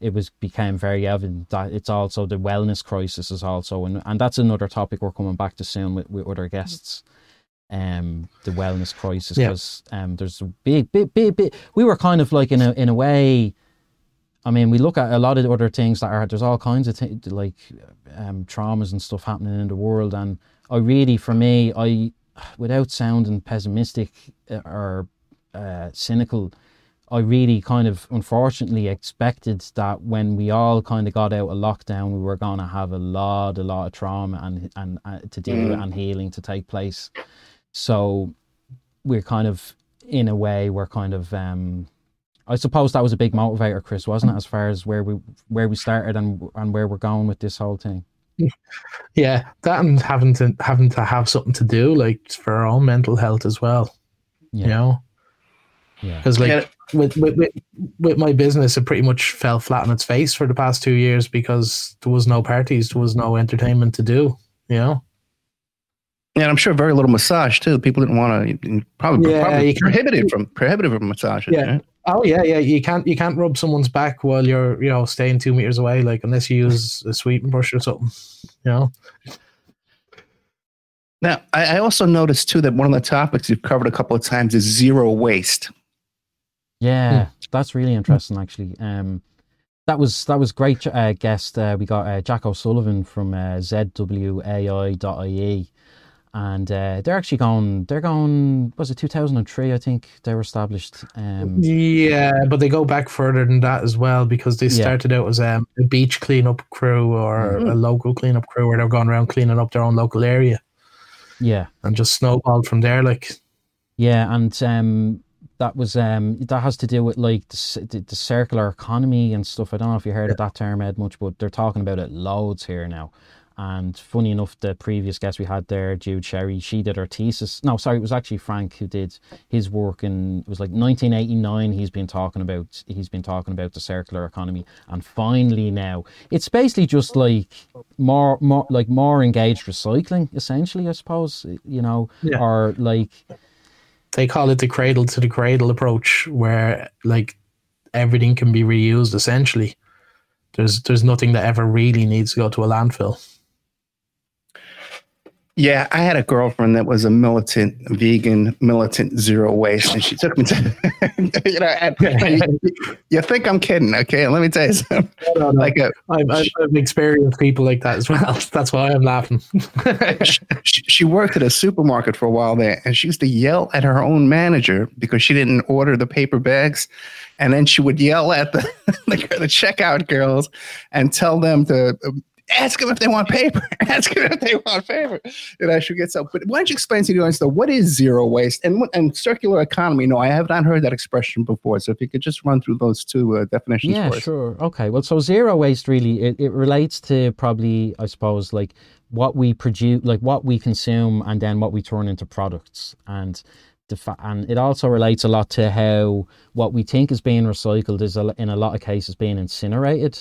it 0.00 0.14
was 0.14 0.30
became 0.40 0.76
very 0.76 1.06
evident 1.06 1.50
that 1.50 1.72
it's 1.72 1.90
also 1.90 2.26
the 2.26 2.38
wellness 2.38 2.84
crisis 2.84 3.30
is 3.30 3.42
also 3.42 3.84
and, 3.84 4.02
and 4.06 4.20
that's 4.20 4.38
another 4.38 4.68
topic 4.68 5.02
we're 5.02 5.12
coming 5.12 5.36
back 5.36 5.54
to 5.56 5.64
soon 5.64 5.94
with, 5.94 6.08
with 6.10 6.26
other 6.26 6.48
guests 6.48 7.02
um 7.70 8.28
the 8.44 8.50
wellness 8.50 8.94
crisis 8.94 9.36
because 9.36 9.82
yeah. 9.92 10.02
um 10.02 10.16
there's 10.16 10.40
a 10.40 10.44
big, 10.64 10.90
big 10.90 11.12
big 11.14 11.36
big 11.36 11.54
we 11.74 11.84
were 11.84 11.96
kind 11.96 12.20
of 12.20 12.32
like 12.32 12.50
in 12.50 12.60
a 12.62 12.72
in 12.72 12.88
a 12.88 12.94
way 12.94 13.54
I 14.44 14.50
mean, 14.50 14.70
we 14.70 14.78
look 14.78 14.96
at 14.96 15.12
a 15.12 15.18
lot 15.18 15.36
of 15.36 15.50
other 15.50 15.68
things 15.68 16.00
that 16.00 16.06
are 16.06 16.26
there's 16.26 16.42
all 16.42 16.58
kinds 16.58 16.88
of 16.88 16.96
things 16.96 17.26
like 17.26 17.54
um, 18.16 18.44
traumas 18.44 18.92
and 18.92 19.02
stuff 19.02 19.24
happening 19.24 19.60
in 19.60 19.68
the 19.68 19.76
world, 19.76 20.14
and 20.14 20.38
I 20.70 20.78
really, 20.78 21.16
for 21.16 21.34
me, 21.34 21.72
I, 21.76 22.12
without 22.56 22.90
sounding 22.90 23.42
pessimistic 23.42 24.10
uh, 24.50 24.60
or 24.64 25.08
uh, 25.52 25.90
cynical, 25.92 26.52
I 27.12 27.18
really 27.18 27.60
kind 27.60 27.88
of 27.88 28.06
unfortunately 28.10 28.86
expected 28.86 29.64
that 29.74 30.00
when 30.02 30.36
we 30.36 30.50
all 30.50 30.80
kind 30.80 31.08
of 31.08 31.14
got 31.14 31.32
out 31.32 31.48
of 31.48 31.58
lockdown, 31.58 32.12
we 32.12 32.20
were 32.20 32.36
going 32.36 32.60
to 32.60 32.66
have 32.66 32.92
a 32.92 32.98
lot, 32.98 33.58
a 33.58 33.64
lot 33.64 33.86
of 33.86 33.92
trauma 33.92 34.38
and 34.42 34.70
and 34.76 34.98
uh, 35.04 35.18
to 35.30 35.40
deal 35.40 35.56
mm. 35.56 35.70
with 35.70 35.80
and 35.80 35.92
healing 35.92 36.30
to 36.30 36.40
take 36.40 36.68
place. 36.68 37.10
So 37.72 38.32
we're 39.04 39.22
kind 39.22 39.48
of, 39.48 39.74
in 40.06 40.28
a 40.28 40.36
way, 40.36 40.70
we're 40.70 40.86
kind 40.86 41.12
of. 41.12 41.32
Um, 41.34 41.88
I 42.46 42.56
suppose 42.56 42.92
that 42.92 43.02
was 43.02 43.12
a 43.12 43.16
big 43.16 43.32
motivator, 43.32 43.82
Chris, 43.82 44.08
wasn't 44.08 44.32
it, 44.32 44.36
as 44.36 44.46
far 44.46 44.68
as 44.68 44.86
where 44.86 45.02
we 45.02 45.14
where 45.48 45.68
we 45.68 45.76
started 45.76 46.16
and 46.16 46.40
and 46.54 46.72
where 46.72 46.86
we're 46.86 46.96
going 46.96 47.26
with 47.26 47.40
this 47.40 47.58
whole 47.58 47.76
thing. 47.76 48.04
Yeah, 49.16 49.48
that 49.62 49.80
and 49.80 50.00
having 50.00 50.34
to 50.34 50.54
having 50.60 50.88
to 50.90 51.04
have 51.04 51.28
something 51.28 51.52
to 51.54 51.64
do, 51.64 51.92
like 51.92 52.30
for 52.30 52.54
our 52.54 52.66
own 52.66 52.84
mental 52.84 53.16
health 53.16 53.44
as 53.44 53.60
well. 53.60 53.92
Yeah. 54.52 54.62
You 54.62 54.68
know, 54.68 55.02
yeah, 56.00 56.16
because 56.18 56.38
like 56.38 56.48
yeah 56.48 56.64
with, 56.92 57.16
with, 57.16 57.36
with 57.36 57.52
with 57.98 58.18
my 58.18 58.32
business, 58.32 58.76
it 58.76 58.86
pretty 58.86 59.02
much 59.02 59.32
fell 59.32 59.60
flat 59.60 59.84
on 59.84 59.90
its 59.90 60.04
face 60.04 60.34
for 60.34 60.46
the 60.46 60.54
past 60.54 60.82
two 60.82 60.92
years 60.92 61.28
because 61.28 61.96
there 62.02 62.12
was 62.12 62.26
no 62.26 62.42
parties, 62.42 62.90
there 62.90 63.00
was 63.02 63.16
no 63.16 63.36
entertainment 63.36 63.94
to 63.94 64.02
do. 64.02 64.36
You 64.68 64.76
know. 64.76 65.04
Yeah, 66.36 66.48
I'm 66.48 66.56
sure 66.56 66.72
very 66.74 66.94
little 66.94 67.10
massage 67.10 67.58
too. 67.58 67.78
People 67.78 68.02
didn't 68.02 68.16
want 68.16 68.62
to 68.62 68.82
probably, 68.98 69.32
yeah, 69.32 69.42
probably 69.42 69.74
prohibited 69.74 70.30
from 70.30 70.46
prohibited 70.46 70.92
from 70.92 71.08
massages. 71.08 71.52
Yeah. 71.52 71.72
Right? 71.72 71.84
Oh 72.06 72.24
yeah, 72.24 72.42
yeah. 72.42 72.58
You 72.58 72.80
can't 72.80 73.06
you 73.06 73.16
can't 73.16 73.36
rub 73.36 73.58
someone's 73.58 73.88
back 73.88 74.22
while 74.22 74.46
you're 74.46 74.82
you 74.82 74.88
know 74.88 75.04
staying 75.04 75.40
two 75.40 75.52
meters 75.52 75.78
away, 75.78 76.02
like 76.02 76.22
unless 76.24 76.48
you 76.48 76.56
use 76.56 77.02
a 77.04 77.12
sweeping 77.12 77.50
brush 77.50 77.74
or 77.74 77.80
something. 77.80 78.10
You 78.64 78.70
know. 78.70 78.92
Now, 81.22 81.42
I 81.52 81.76
also 81.76 82.06
noticed 82.06 82.48
too 82.48 82.62
that 82.62 82.72
one 82.72 82.86
of 82.86 82.94
the 82.94 83.06
topics 83.06 83.50
you've 83.50 83.60
covered 83.60 83.86
a 83.86 83.90
couple 83.90 84.16
of 84.16 84.22
times 84.22 84.54
is 84.54 84.64
zero 84.64 85.12
waste. 85.12 85.70
Yeah, 86.80 87.26
hmm. 87.26 87.30
that's 87.50 87.74
really 87.74 87.94
interesting, 87.94 88.38
actually. 88.38 88.74
Um, 88.80 89.22
that 89.86 89.98
was 89.98 90.24
that 90.26 90.38
was 90.38 90.52
great 90.52 90.86
uh, 90.86 91.12
guest. 91.14 91.58
Uh, 91.58 91.76
we 91.78 91.84
got 91.84 92.06
uh, 92.06 92.20
Jack 92.20 92.46
O'Sullivan 92.46 93.04
from 93.04 93.34
uh, 93.34 93.56
zwai.ie, 93.58 94.36
and 96.32 96.72
uh, 96.72 97.00
they're 97.02 97.16
actually 97.16 97.38
going. 97.38 97.84
They're 97.84 98.00
going. 98.00 98.72
Was 98.76 98.90
it 98.90 98.96
two 98.96 99.08
thousand 99.08 99.36
and 99.36 99.48
three? 99.48 99.72
I 99.72 99.78
think 99.78 100.08
they 100.22 100.34
were 100.34 100.40
established. 100.40 101.04
Um, 101.16 101.56
yeah, 101.60 102.44
but 102.48 102.60
they 102.60 102.68
go 102.68 102.84
back 102.84 103.08
further 103.08 103.44
than 103.44 103.60
that 103.60 103.82
as 103.82 103.98
well 103.98 104.24
because 104.26 104.58
they 104.58 104.68
started 104.68 105.10
yeah. 105.10 105.18
out 105.18 105.28
as 105.28 105.40
um, 105.40 105.66
a 105.78 105.82
beach 105.82 106.20
cleanup 106.20 106.62
crew 106.70 107.12
or 107.12 107.58
mm-hmm. 107.58 107.70
a 107.70 107.74
local 107.74 108.14
cleanup 108.14 108.46
crew 108.46 108.68
where 108.68 108.78
they're 108.78 108.88
going 108.88 109.08
around 109.08 109.26
cleaning 109.26 109.58
up 109.58 109.72
their 109.72 109.82
own 109.82 109.96
local 109.96 110.24
area. 110.24 110.60
Yeah, 111.40 111.66
and 111.82 111.96
just 111.96 112.12
snowballed 112.14 112.66
from 112.66 112.80
there, 112.80 113.02
like. 113.02 113.32
Yeah, 113.96 114.32
and 114.34 114.62
um, 114.62 115.22
that 115.60 115.76
was 115.76 115.94
um 115.94 116.38
that 116.38 116.60
has 116.60 116.76
to 116.78 116.86
do 116.86 117.04
with 117.04 117.18
like 117.18 117.46
the, 117.48 117.86
the, 117.88 118.00
the 118.00 118.16
circular 118.16 118.68
economy 118.68 119.32
and 119.34 119.46
stuff. 119.46 119.72
I 119.72 119.76
don't 119.76 119.90
know 119.90 119.96
if 119.96 120.06
you 120.06 120.12
heard 120.12 120.30
yeah. 120.30 120.32
of 120.32 120.38
that 120.38 120.54
term 120.54 120.80
Ed 120.80 120.98
much, 120.98 121.18
but 121.18 121.38
they're 121.38 121.50
talking 121.50 121.82
about 121.82 121.98
it 121.98 122.10
loads 122.10 122.64
here 122.64 122.88
now. 122.88 123.12
And 123.58 123.94
funny 123.94 124.30
enough, 124.30 124.58
the 124.60 124.74
previous 124.74 125.18
guest 125.18 125.38
we 125.38 125.44
had 125.44 125.68
there, 125.68 125.94
Jude 125.94 126.24
Sherry, 126.24 126.60
she 126.60 126.82
did 126.82 126.96
her 126.96 127.06
thesis. 127.06 127.62
No, 127.62 127.76
sorry, 127.76 127.98
it 127.98 128.00
was 128.00 128.10
actually 128.10 128.38
Frank 128.38 128.76
who 128.76 128.86
did 128.86 129.18
his 129.50 129.68
work 129.68 130.02
in 130.02 130.38
it 130.40 130.48
was 130.48 130.60
like 130.60 130.70
1989. 130.70 131.72
He's 131.72 131.90
been 131.90 132.06
talking 132.06 132.40
about 132.40 132.82
he's 132.86 133.10
been 133.10 133.22
talking 133.22 133.52
about 133.52 133.74
the 133.74 133.80
circular 133.80 134.24
economy, 134.24 134.64
and 134.88 135.04
finally 135.04 135.70
now 135.70 136.04
it's 136.30 136.48
basically 136.48 136.86
just 136.86 137.16
like 137.16 137.48
more 137.98 138.38
more 138.40 138.66
like 138.70 138.88
more 138.88 139.22
engaged 139.22 139.66
recycling, 139.66 140.34
essentially. 140.34 140.88
I 140.88 140.92
suppose 140.92 141.44
you 141.66 141.82
know, 141.82 142.08
yeah. 142.22 142.38
or 142.40 142.74
like 142.78 143.10
they 144.12 144.26
call 144.26 144.50
it 144.50 144.58
the 144.58 144.66
cradle 144.66 145.04
to 145.06 145.20
the 145.20 145.28
cradle 145.28 145.70
approach 145.70 146.26
where 146.28 146.90
like 147.04 147.36
everything 147.94 148.34
can 148.34 148.52
be 148.52 148.62
reused 148.62 149.14
essentially. 149.14 149.76
There's 150.54 150.82
there's 150.82 151.04
nothing 151.04 151.32
that 151.32 151.44
ever 151.44 151.64
really 151.64 152.06
needs 152.06 152.34
to 152.34 152.40
go 152.40 152.48
to 152.50 152.64
a 152.64 152.68
landfill 152.68 153.24
yeah, 155.60 155.88
I 155.92 155.98
had 155.98 156.16
a 156.16 156.22
girlfriend 156.22 156.74
that 156.76 156.86
was 156.86 157.04
a 157.04 157.10
militant 157.10 157.76
vegan, 157.90 158.56
militant 158.60 159.18
zero 159.18 159.52
waste, 159.52 159.92
and 159.92 160.02
she 160.02 160.16
took 160.16 160.38
me 160.38 160.44
to, 160.44 160.74
you 161.44 161.60
know, 161.60 161.66
and, 161.80 162.58
you, 162.62 162.96
you, 163.10 163.20
think 163.20 163.46
I'm 163.46 163.60
kidding, 163.60 163.94
okay? 163.94 164.26
Let 164.26 164.40
me 164.40 164.48
tell 164.48 164.68
you 164.68 164.72
something. 164.72 165.10
No, 165.26 165.32
no, 165.34 165.50
no. 165.50 165.60
Like 165.60 165.76
a, 165.76 165.92
I've, 166.08 166.30
I've, 166.30 166.74
experienced 166.74 167.38
people 167.38 167.66
like 167.66 167.82
that 167.82 167.98
as 167.98 168.08
well. 168.08 168.38
That's 168.52 168.72
why 168.72 168.90
I'm 168.90 169.02
laughing. 169.02 169.42
she, 170.24 170.82
she, 170.88 171.04
worked 171.04 171.36
at 171.36 171.42
a 171.42 171.50
supermarket 171.50 172.16
for 172.16 172.24
a 172.24 172.30
while 172.30 172.56
there, 172.56 172.80
and 172.86 172.96
she 172.96 173.08
used 173.08 173.20
to 173.20 173.26
yell 173.26 173.70
at 173.74 173.84
her 173.84 174.02
own 174.02 174.30
manager 174.30 174.88
because 174.98 175.22
she 175.22 175.34
didn't 175.34 175.60
order 175.68 175.94
the 175.94 176.06
paper 176.06 176.38
bags, 176.38 176.88
and 177.38 177.52
then 177.52 177.66
she 177.66 177.82
would 177.82 178.00
yell 178.00 178.32
at 178.32 178.52
the 178.52 178.62
the, 179.08 179.16
the 179.38 179.46
checkout 179.46 180.08
girls 180.08 180.48
and 180.92 181.12
tell 181.12 181.38
them 181.38 181.66
to 181.66 181.98
um, 182.06 182.24
ask 182.58 182.80
them 182.80 182.90
if 182.90 182.98
they 182.98 183.08
want 183.08 183.28
paper. 183.28 183.62
ask 183.80 184.12
them 184.14 184.32
if 184.32 184.40
they 184.40 184.54
want 184.54 184.86
paper. 184.86 185.20
And 185.60 185.70
I 185.70 185.78
should 185.78 185.96
get 185.96 186.10
some. 186.12 186.28
But 186.32 186.46
why 186.46 186.58
don't 186.58 186.70
you 186.70 186.74
explain 186.74 187.04
to 187.04 187.12
the 187.12 187.20
audience 187.20 187.38
though 187.38 187.48
what 187.48 187.70
is 187.70 187.94
zero 187.94 188.26
waste 188.26 188.64
and 188.64 188.88
and 188.94 189.16
circular 189.16 189.60
economy? 189.60 190.06
No, 190.06 190.18
I 190.18 190.28
have 190.28 190.48
not 190.48 190.64
heard 190.64 190.82
that 190.82 190.92
expression 190.92 191.44
before. 191.44 191.80
So 191.80 191.92
if 191.92 192.00
you 192.00 192.08
could 192.08 192.22
just 192.22 192.44
run 192.44 192.60
through 192.60 192.78
those 192.78 193.04
two 193.04 193.36
uh, 193.36 193.44
definitions. 193.46 193.94
Yeah, 193.94 194.10
sure. 194.10 194.56
Okay. 194.60 194.90
Well, 194.90 195.02
so 195.02 195.20
zero 195.20 195.56
waste 195.56 195.88
really 195.88 196.22
it, 196.22 196.36
it 196.38 196.50
relates 196.50 197.00
to 197.02 197.32
probably 197.32 197.94
I 197.98 198.06
suppose 198.06 198.52
like 198.52 198.74
what 199.10 199.34
we 199.34 199.52
produce, 199.54 200.04
like 200.04 200.20
what 200.20 200.44
we 200.44 200.58
consume, 200.58 201.22
and 201.26 201.40
then 201.40 201.60
what 201.60 201.72
we 201.72 201.82
turn 201.82 202.08
into 202.08 202.26
products 202.26 202.94
and 203.06 203.42
and 204.20 204.48
it 204.48 204.56
also 204.56 204.88
relates 204.88 205.24
a 205.24 205.28
lot 205.28 205.50
to 205.50 205.70
how 205.70 206.26
what 206.52 206.72
we 206.72 206.82
think 206.82 207.10
is 207.10 207.20
being 207.20 207.44
recycled 207.44 208.00
is 208.02 208.16
in 208.16 208.48
a 208.48 208.56
lot 208.56 208.74
of 208.74 208.80
cases 208.80 209.14
being 209.14 209.38
incinerated. 209.38 210.16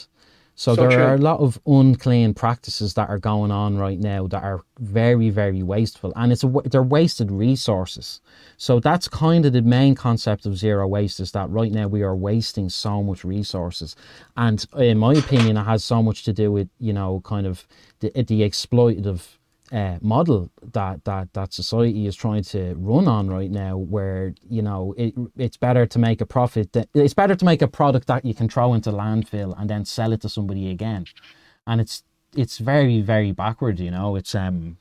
So, 0.60 0.76
so 0.76 0.82
there 0.82 0.92
true. 0.92 1.04
are 1.04 1.14
a 1.14 1.18
lot 1.18 1.40
of 1.40 1.58
unclean 1.66 2.34
practices 2.34 2.96
that 2.96 3.08
are 3.08 3.18
going 3.18 3.50
on 3.50 3.78
right 3.78 3.98
now 3.98 4.28
that 4.28 4.44
are 4.44 4.66
very, 4.78 5.30
very 5.30 5.64
wasteful, 5.64 6.12
and 6.18 6.34
it's 6.34 6.44
a, 6.44 6.52
they're 6.66 6.84
wasted 6.84 7.32
resources. 7.32 8.20
So 8.58 8.82
that's 8.82 9.08
kind 9.08 9.46
of 9.46 9.54
the 9.54 9.62
main 9.62 9.96
concept 9.96 10.46
of 10.46 10.58
zero 10.58 10.86
waste 10.86 11.22
is 11.22 11.32
that 11.32 11.50
right 11.50 11.72
now 11.72 11.88
we 11.88 12.02
are 12.04 12.14
wasting 12.14 12.70
so 12.70 13.02
much 13.02 13.24
resources, 13.24 13.96
and 14.36 14.66
in 14.76 14.98
my 14.98 15.14
opinion, 15.14 15.56
it 15.56 15.64
has 15.64 15.82
so 15.82 16.04
much 16.04 16.24
to 16.24 16.34
do 16.34 16.52
with 16.52 16.68
you 16.78 16.92
know 16.92 17.22
kind 17.24 17.48
of 17.48 17.66
the, 18.02 18.10
the 18.12 18.42
exploitative 18.42 19.39
uh, 19.72 19.98
model 20.02 20.50
that 20.74 21.04
that 21.06 21.34
that 21.34 21.54
society 21.54 22.08
is 22.08 22.16
trying 22.16 22.44
to 22.44 22.74
run 22.78 23.08
on 23.08 23.30
right 23.30 23.52
now, 23.52 23.78
where 23.78 24.34
you 24.50 24.62
know 24.62 24.94
it, 24.98 25.14
it's 25.38 25.58
better 25.58 25.86
to 25.86 26.00
make 26.00 26.22
a 26.22 26.26
profit. 26.26 26.74
That, 26.74 26.90
it's 26.94 27.14
better 27.14 27.36
to 27.36 27.46
make 27.46 27.62
a 27.62 27.68
product 27.68 28.08
that 28.08 28.26
you 28.26 28.34
can 28.34 28.50
throw 28.50 28.74
into 28.74 28.92
landfill 28.92 29.60
and 29.60 29.70
then 29.70 29.86
sell 29.86 30.12
it 30.12 30.22
to 30.22 30.30
somebody 30.30 30.72
again, 30.72 31.06
and 31.68 31.80
it's 31.80 32.04
it's 32.36 32.58
very 32.58 33.02
very 33.02 33.32
backward. 33.32 33.80
You 33.80 33.92
know, 33.92 34.16
it's 34.16 34.34
um, 34.34 34.78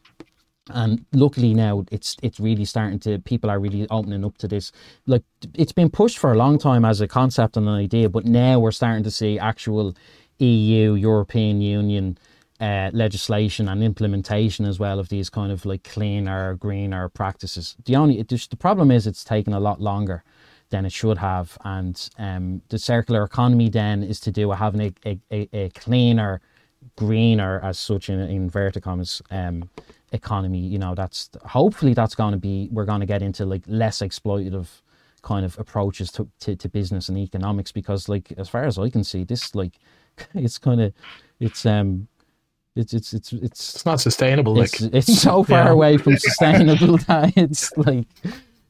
and 0.70 1.04
luckily 1.12 1.54
now 1.54 1.84
it's 1.90 2.16
it's 2.22 2.40
really 2.40 2.64
starting 2.64 2.98
to 3.00 3.18
people 3.18 3.50
are 3.50 3.60
really 3.60 3.86
opening 3.90 4.24
up 4.24 4.38
to 4.38 4.48
this. 4.48 4.72
Like 5.06 5.22
it's 5.54 5.72
been 5.72 5.90
pushed 5.90 6.18
for 6.18 6.32
a 6.32 6.36
long 6.36 6.58
time 6.58 6.84
as 6.84 7.00
a 7.00 7.08
concept 7.08 7.56
and 7.56 7.68
an 7.68 7.74
idea, 7.74 8.08
but 8.08 8.24
now 8.24 8.58
we're 8.58 8.70
starting 8.70 9.04
to 9.04 9.10
see 9.10 9.38
actual 9.38 9.94
EU 10.38 10.94
European 10.94 11.60
Union 11.60 12.16
uh, 12.60 12.90
legislation 12.92 13.68
and 13.68 13.82
implementation 13.82 14.64
as 14.64 14.78
well 14.78 14.98
of 14.98 15.08
these 15.08 15.30
kind 15.30 15.52
of 15.52 15.64
like 15.64 15.84
cleaner, 15.84 16.54
greener 16.54 17.08
practices. 17.08 17.76
The 17.84 17.96
only 17.96 18.18
it 18.18 18.28
the 18.28 18.56
problem 18.56 18.90
is 18.90 19.06
it's 19.06 19.24
taken 19.24 19.52
a 19.52 19.60
lot 19.60 19.80
longer 19.80 20.24
than 20.70 20.84
it 20.84 20.92
should 20.92 21.18
have, 21.18 21.56
and 21.64 22.10
um, 22.18 22.60
the 22.68 22.78
circular 22.78 23.22
economy 23.22 23.70
then 23.70 24.02
is 24.02 24.20
to 24.20 24.30
do 24.30 24.48
with 24.48 24.58
having 24.58 24.80
a, 24.82 24.92
a, 25.06 25.20
a, 25.30 25.48
a 25.56 25.68
cleaner, 25.70 26.40
greener 26.96 27.60
as 27.62 27.78
such 27.78 28.10
in, 28.10 28.20
in 28.20 28.30
inverted 28.30 28.82
commas 28.82 29.22
um, 29.30 29.70
economy. 30.12 30.58
You 30.58 30.78
know, 30.78 30.94
that's 30.94 31.30
hopefully 31.44 31.94
that's 31.94 32.14
going 32.14 32.32
to 32.32 32.38
be 32.38 32.68
we're 32.72 32.84
going 32.84 33.00
to 33.00 33.06
get 33.06 33.22
into 33.22 33.46
like 33.46 33.62
less 33.66 34.00
exploitative 34.00 34.66
kind 35.22 35.44
of 35.44 35.58
approaches 35.58 36.10
to, 36.12 36.28
to, 36.40 36.56
to 36.56 36.68
business 36.68 37.08
and 37.08 37.18
economics 37.18 37.72
because 37.72 38.08
like 38.08 38.32
as 38.36 38.48
far 38.48 38.64
as 38.64 38.78
I 38.78 38.90
can 38.90 39.04
see, 39.04 39.24
this 39.24 39.54
like 39.54 39.78
it's 40.34 40.58
kind 40.58 40.80
of 40.80 40.92
it's 41.40 41.64
um 41.64 42.08
it's 42.78 42.94
it's 42.94 43.12
it's 43.12 43.32
it's, 43.32 43.74
it's 43.74 43.86
not 43.86 44.00
sustainable. 44.00 44.60
It's, 44.60 44.80
like 44.80 44.94
it's 44.94 45.20
so 45.20 45.42
far 45.52 45.64
yeah. 45.64 45.70
away 45.70 45.96
from 45.98 46.16
sustainable 46.16 46.96
that 47.08 47.32
it's 47.36 47.76
like 47.76 48.06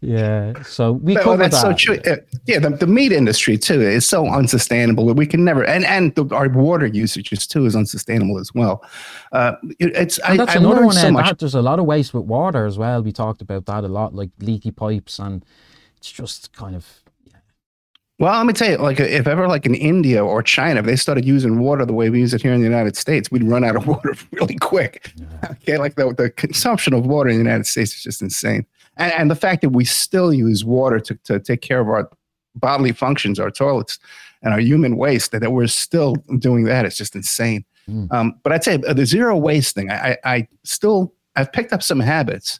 yeah. 0.01 0.63
So 0.63 0.93
we 0.93 1.15
well, 1.15 1.37
that's 1.37 1.61
that. 1.61 1.79
so 1.79 1.95
true. 1.95 1.99
Uh, 2.11 2.17
yeah, 2.47 2.61
the, 2.61 2.71
the 2.71 2.87
meat 2.87 3.11
industry 3.11 3.59
too 3.59 3.81
is 3.81 4.07
so 4.07 4.29
unsustainable. 4.29 5.07
that 5.07 5.15
We 5.15 5.27
can 5.27 5.45
never 5.45 5.65
and 5.65 5.85
and 5.85 6.15
the, 6.15 6.33
our 6.35 6.49
water 6.49 6.87
usages 6.87 7.47
too 7.47 7.67
is 7.67 7.75
unsustainable 7.75 8.39
as 8.39 8.55
well. 8.55 8.85
Uh, 9.33 9.55
it, 9.79 9.97
it's 9.97 10.19
and 10.19 10.41
I, 10.41 10.45
that's 10.45 10.57
I 10.57 10.61
another 10.61 10.87
one. 10.87 10.95
So 10.95 11.13
that, 11.13 11.39
there's 11.39 11.55
a 11.55 11.63
lot 11.63 11.79
of 11.79 11.85
waste 11.85 12.15
with 12.15 12.25
water 12.25 12.65
as 12.65 12.79
well. 12.79 13.03
We 13.03 13.13
talked 13.13 13.43
about 13.43 13.67
that 13.67 13.85
a 13.85 13.89
lot, 13.89 14.15
like 14.15 14.31
leaky 14.41 14.71
pipes, 14.71 15.19
and 15.19 15.45
it's 15.97 16.11
just 16.11 16.53
kind 16.53 16.77
of 16.77 16.87
well, 18.19 18.37
let 18.37 18.47
me 18.47 18.53
tell 18.53 18.71
you, 18.71 18.77
like 18.79 18.99
if 18.99 19.29
ever 19.29 19.47
like 19.47 19.65
in 19.65 19.75
India 19.75 20.25
or 20.25 20.43
China, 20.43 20.81
if 20.81 20.87
they 20.87 20.97
started 20.97 21.25
using 21.25 21.61
water 21.61 21.87
the 21.87 21.93
way 21.93 22.11
we 22.11 22.19
use 22.19 22.35
it 22.35 22.43
here 22.43 22.53
in 22.53 22.61
the 22.61 22.67
United 22.67 22.97
States, 22.97 23.31
we'd 23.31 23.45
run 23.45 23.63
out 23.63 23.77
of 23.77 23.87
water 23.87 24.15
really 24.33 24.57
quick. 24.57 25.13
Yeah. 25.17 25.51
Okay, 25.51 25.79
like 25.79 25.95
the, 25.95 26.13
the 26.13 26.31
consumption 26.31 26.95
of 26.95 27.07
water 27.07 27.31
in 27.31 27.37
the 27.37 27.43
United 27.43 27.67
States 27.67 27.95
is 27.95 28.03
just 28.03 28.21
insane. 28.21 28.67
And, 28.97 29.13
and 29.13 29.31
the 29.31 29.37
fact 29.37 29.63
that 29.63 29.71
we 29.71 29.85
still 29.85 30.33
use 30.33 30.65
water 30.65 30.99
to, 30.99 31.15
to 31.25 31.39
take 31.39 31.61
care 31.61 31.79
of 31.79 31.89
our 31.89 32.11
bodily 32.57 32.93
functions, 32.93 33.39
our 33.39 33.53
toilets, 33.53 34.01
and 34.43 34.53
our 34.53 34.61
human 34.61 34.97
waste, 34.97 35.31
that, 35.31 35.41
that 35.41 35.53
we're 35.53 35.69
still 35.69 36.17
doing 36.39 36.65
that 36.65 36.85
is 36.85 36.97
just 36.97 37.15
insane. 37.15 37.65
Mm. 37.89 38.13
Um, 38.13 38.41
but 38.43 38.53
I'd 38.53 38.65
say 38.65 38.79
the 38.79 39.07
zero 39.07 39.37
waste 39.37 39.77
thing, 39.77 39.91
I, 39.91 40.11
I, 40.11 40.19
I 40.25 40.49
still, 40.65 41.15
I've 41.37 41.53
picked 41.53 41.73
up 41.73 41.85
some 41.85 42.01
habits 42.01 42.59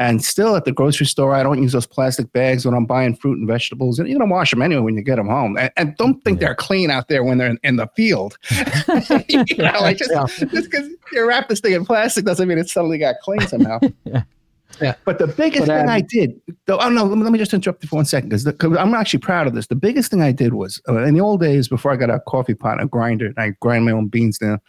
and 0.00 0.24
still 0.24 0.56
at 0.56 0.64
the 0.64 0.72
grocery 0.72 1.04
store, 1.04 1.34
I 1.34 1.42
don't 1.42 1.62
use 1.62 1.72
those 1.72 1.86
plastic 1.86 2.32
bags 2.32 2.64
when 2.64 2.74
I'm 2.74 2.86
buying 2.86 3.14
fruit 3.14 3.36
and 3.36 3.46
vegetables. 3.46 3.98
And 3.98 4.08
you're 4.08 4.18
going 4.18 4.30
to 4.30 4.34
wash 4.34 4.50
them 4.50 4.62
anyway 4.62 4.80
when 4.80 4.96
you 4.96 5.02
get 5.02 5.16
them 5.16 5.28
home. 5.28 5.58
And, 5.58 5.70
and 5.76 5.94
don't 5.98 6.24
think 6.24 6.40
yeah. 6.40 6.48
they're 6.48 6.54
clean 6.54 6.90
out 6.90 7.08
there 7.08 7.22
when 7.22 7.36
they're 7.36 7.50
in, 7.50 7.58
in 7.62 7.76
the 7.76 7.86
field. 7.94 8.38
you 9.28 9.56
know, 9.58 9.78
like 9.82 9.98
just 9.98 10.40
because 10.40 10.88
you 11.12 11.28
wrap 11.28 11.50
this 11.50 11.60
thing 11.60 11.74
in 11.74 11.84
plastic 11.84 12.24
doesn't 12.24 12.48
mean 12.48 12.56
it 12.56 12.70
suddenly 12.70 12.96
got 12.96 13.16
clean 13.22 13.46
somehow. 13.46 13.78
yeah. 14.04 14.22
Yeah. 14.80 14.94
But 15.04 15.18
the 15.18 15.26
biggest 15.26 15.66
but, 15.66 15.74
um, 15.74 15.80
thing 15.80 15.88
I 15.90 16.00
did, 16.00 16.40
though, 16.64 16.78
oh 16.78 16.88
no, 16.88 17.04
let 17.04 17.18
me, 17.18 17.24
let 17.24 17.32
me 17.32 17.38
just 17.38 17.52
interrupt 17.52 17.82
you 17.82 17.88
for 17.90 17.96
one 17.96 18.06
second 18.06 18.30
because 18.30 18.46
I'm 18.46 18.94
actually 18.94 19.20
proud 19.20 19.48
of 19.48 19.54
this. 19.54 19.66
The 19.66 19.74
biggest 19.74 20.10
thing 20.10 20.22
I 20.22 20.32
did 20.32 20.54
was 20.54 20.80
uh, 20.88 21.02
in 21.02 21.12
the 21.12 21.20
old 21.20 21.42
days 21.42 21.68
before 21.68 21.92
I 21.92 21.96
got 21.96 22.08
a 22.08 22.20
coffee 22.20 22.54
pot, 22.54 22.82
a 22.82 22.86
grinder, 22.86 23.26
and 23.26 23.38
I 23.38 23.50
grind 23.60 23.84
my 23.84 23.92
own 23.92 24.08
beans 24.08 24.38
down. 24.38 24.60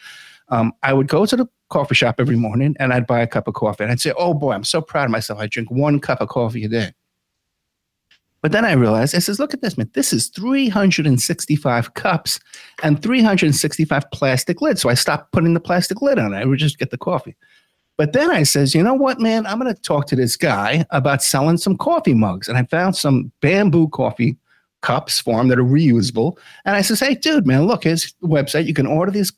Um, 0.51 0.73
I 0.83 0.93
would 0.93 1.07
go 1.07 1.25
to 1.25 1.35
the 1.35 1.47
coffee 1.69 1.95
shop 1.95 2.15
every 2.19 2.35
morning 2.35 2.75
and 2.79 2.93
I'd 2.93 3.07
buy 3.07 3.21
a 3.21 3.27
cup 3.27 3.47
of 3.47 3.53
coffee 3.53 3.83
and 3.83 3.91
I'd 3.91 4.01
say, 4.01 4.13
oh 4.17 4.33
boy, 4.33 4.51
I'm 4.51 4.65
so 4.65 4.81
proud 4.81 5.05
of 5.05 5.11
myself. 5.11 5.39
I 5.39 5.47
drink 5.47 5.71
one 5.71 5.99
cup 5.99 6.21
of 6.21 6.29
coffee 6.29 6.65
a 6.65 6.67
day. 6.67 6.93
But 8.41 8.51
then 8.51 8.65
I 8.65 8.73
realized, 8.73 9.15
I 9.15 9.19
says, 9.19 9.39
look 9.39 9.53
at 9.53 9.61
this, 9.61 9.77
man. 9.77 9.89
This 9.93 10.11
is 10.11 10.27
365 10.29 11.93
cups 11.93 12.39
and 12.81 13.01
365 13.01 14.11
plastic 14.11 14.61
lids. 14.61 14.81
So 14.81 14.89
I 14.89 14.95
stopped 14.95 15.31
putting 15.31 15.53
the 15.53 15.59
plastic 15.59 16.01
lid 16.01 16.17
on. 16.17 16.33
I 16.33 16.45
would 16.45 16.59
just 16.59 16.79
get 16.79 16.89
the 16.89 16.97
coffee. 16.97 17.35
But 17.97 18.13
then 18.13 18.31
I 18.31 18.43
says, 18.43 18.73
you 18.73 18.81
know 18.81 18.95
what, 18.95 19.19
man? 19.19 19.45
I'm 19.45 19.59
going 19.59 19.73
to 19.73 19.79
talk 19.79 20.07
to 20.07 20.15
this 20.15 20.35
guy 20.35 20.85
about 20.89 21.21
selling 21.21 21.57
some 21.57 21.77
coffee 21.77 22.15
mugs. 22.15 22.47
And 22.47 22.57
I 22.57 22.63
found 22.63 22.95
some 22.95 23.31
bamboo 23.41 23.89
coffee 23.89 24.37
cups 24.81 25.19
for 25.19 25.39
him 25.39 25.47
that 25.49 25.59
are 25.59 25.63
reusable. 25.63 26.37
And 26.65 26.75
I 26.75 26.81
says, 26.81 26.99
hey, 26.99 27.13
dude, 27.13 27.45
man, 27.45 27.67
look, 27.67 27.83
his 27.83 28.15
website. 28.23 28.65
You 28.65 28.73
can 28.73 28.87
order 28.87 29.11
these 29.11 29.31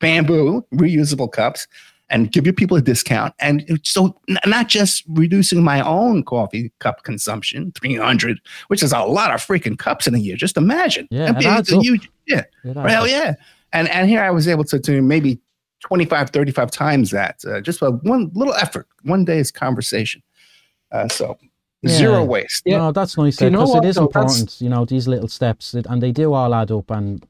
bamboo 0.00 0.64
reusable 0.74 1.30
cups 1.30 1.66
and 2.10 2.32
give 2.32 2.46
your 2.46 2.54
people 2.54 2.76
a 2.76 2.80
discount. 2.80 3.34
And 3.38 3.80
so, 3.82 4.16
not 4.46 4.68
just 4.68 5.04
reducing 5.08 5.62
my 5.62 5.80
own 5.80 6.22
coffee 6.22 6.72
cup 6.78 7.02
consumption, 7.02 7.72
300, 7.72 8.40
which 8.68 8.82
is 8.82 8.92
a 8.92 9.00
lot 9.00 9.34
of 9.34 9.40
freaking 9.40 9.78
cups 9.78 10.06
in 10.06 10.14
a 10.14 10.18
year. 10.18 10.36
Just 10.36 10.56
imagine. 10.56 11.06
Yeah, 11.10 11.32
it 11.36 11.70
a 11.70 11.80
huge, 11.80 12.10
yeah. 12.26 12.44
Hell 12.64 13.06
yeah. 13.06 13.34
And, 13.72 13.88
and 13.90 14.08
here 14.08 14.22
I 14.22 14.30
was 14.30 14.48
able 14.48 14.64
to, 14.64 14.78
to 14.78 15.02
maybe 15.02 15.38
25, 15.80 16.30
35 16.30 16.70
times 16.70 17.10
that, 17.10 17.42
uh, 17.46 17.60
just 17.60 17.80
by 17.80 17.88
one 17.88 18.30
little 18.32 18.54
effort, 18.54 18.88
one 19.02 19.24
day's 19.24 19.50
conversation. 19.50 20.22
Uh, 20.90 21.08
so, 21.08 21.36
yeah. 21.82 21.90
Zero 21.90 22.24
waste. 22.24 22.62
Yeah, 22.66 22.78
no, 22.78 22.92
that's 22.92 23.16
nice 23.16 23.36
because 23.36 23.44
you 23.44 23.50
know 23.50 23.76
it 23.76 23.84
is 23.84 23.96
important. 23.96 24.60
You 24.60 24.68
know 24.68 24.84
these 24.84 25.06
little 25.06 25.28
steps, 25.28 25.74
and 25.74 26.02
they 26.02 26.10
do 26.10 26.32
all 26.32 26.52
add 26.52 26.72
up. 26.72 26.90
And 26.90 27.24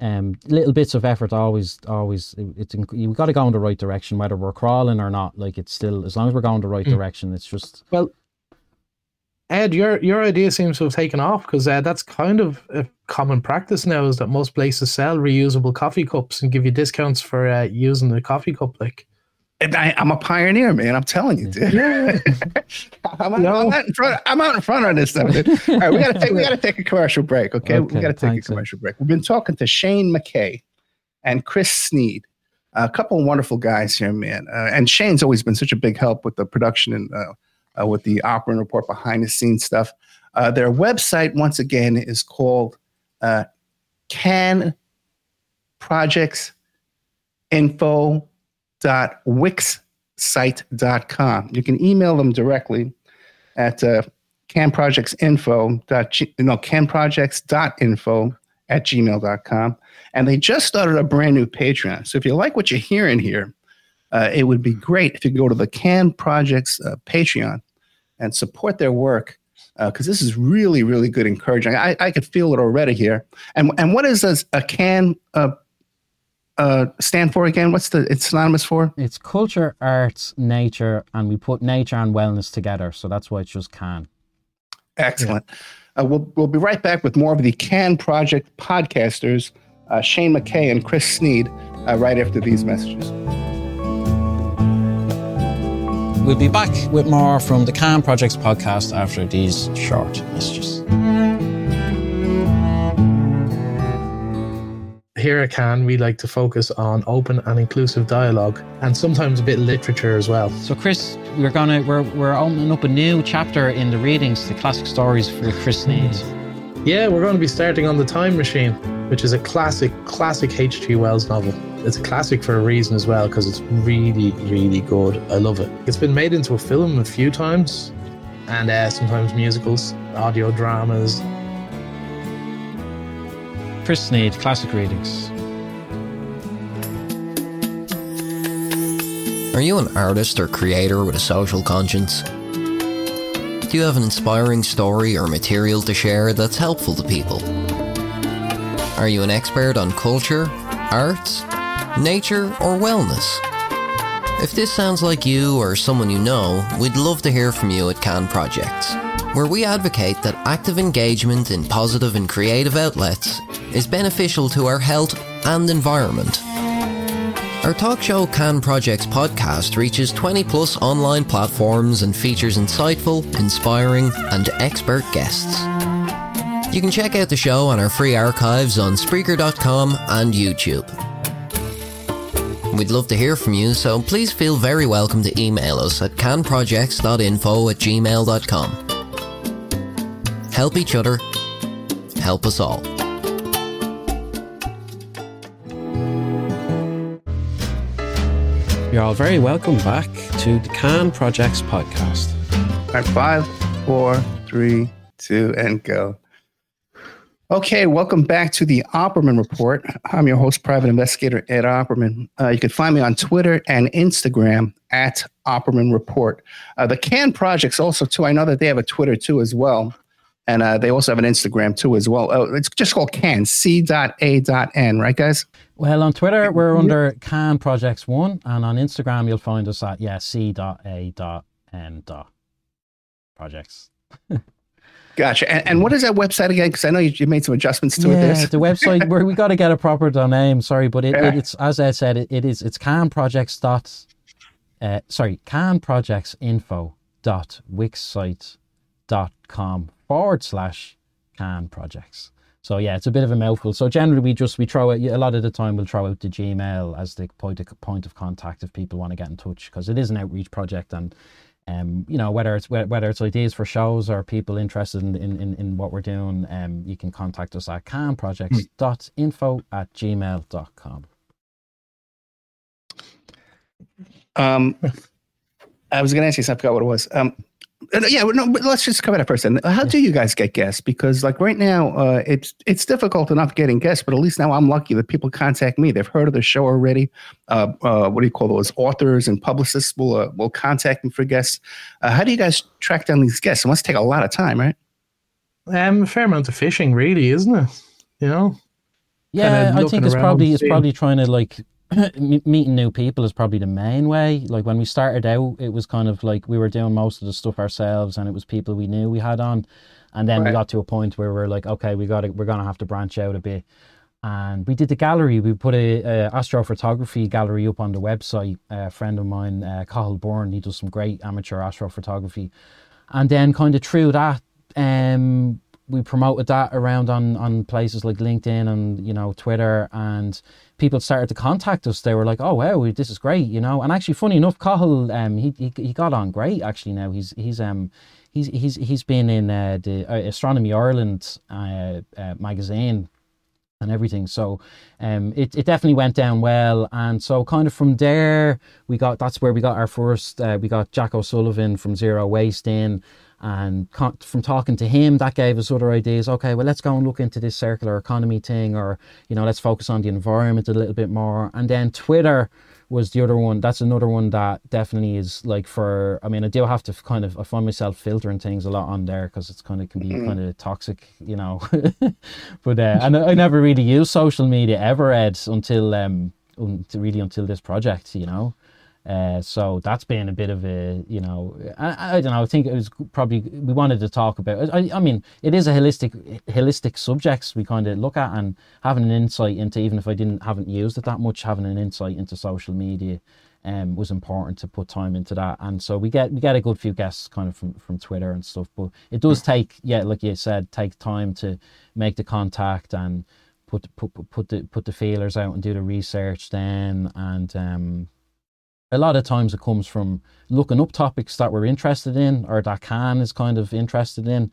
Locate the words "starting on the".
117.48-118.04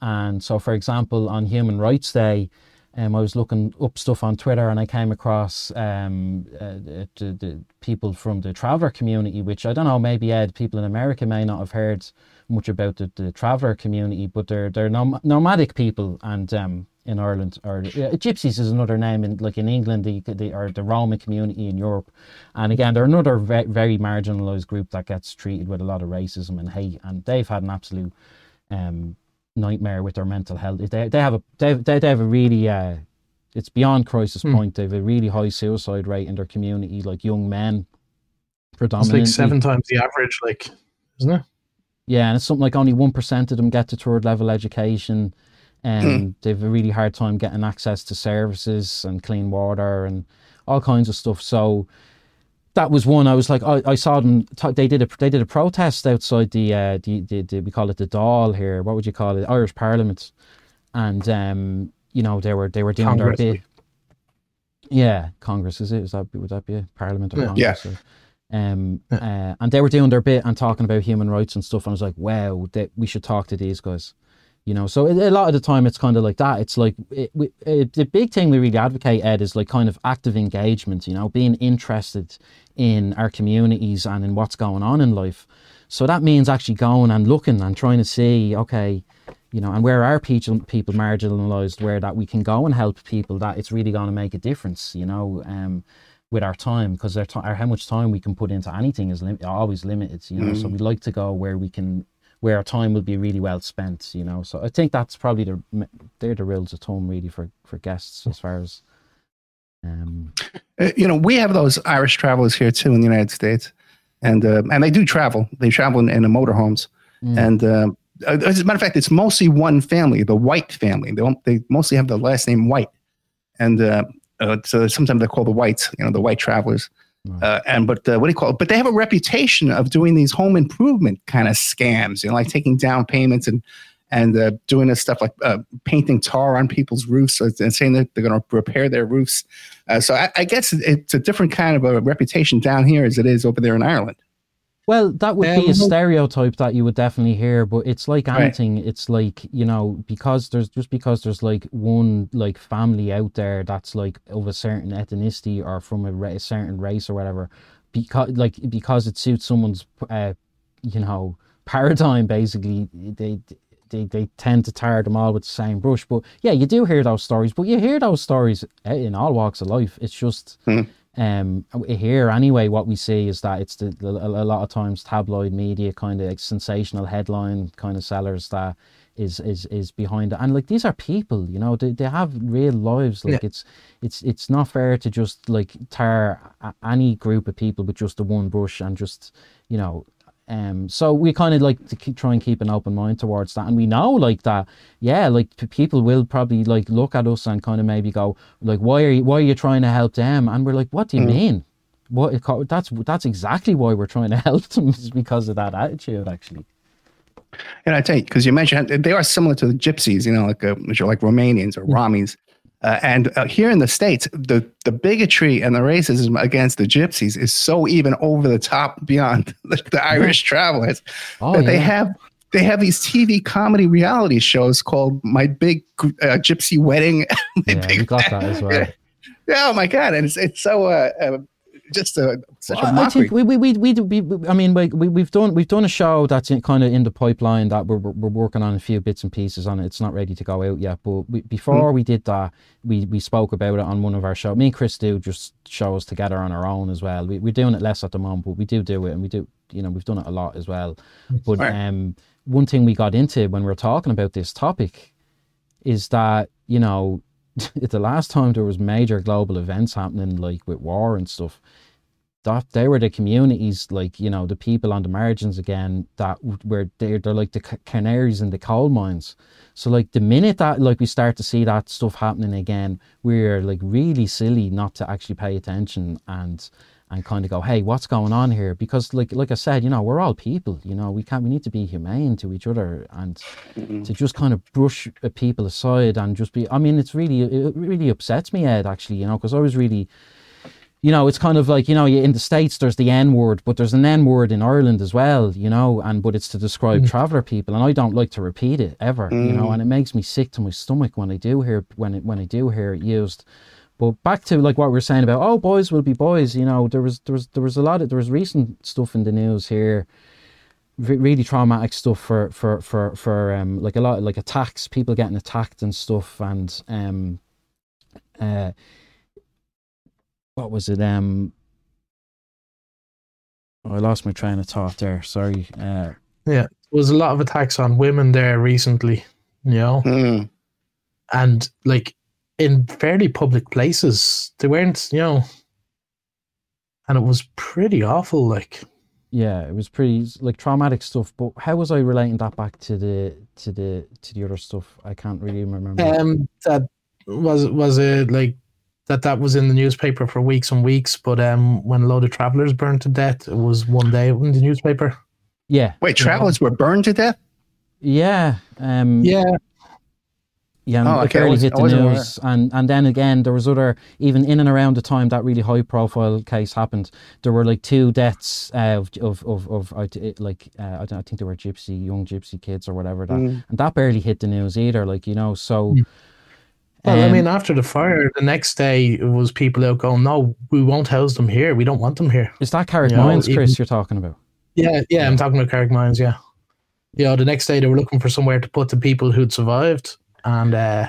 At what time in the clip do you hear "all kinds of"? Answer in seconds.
50.66-51.16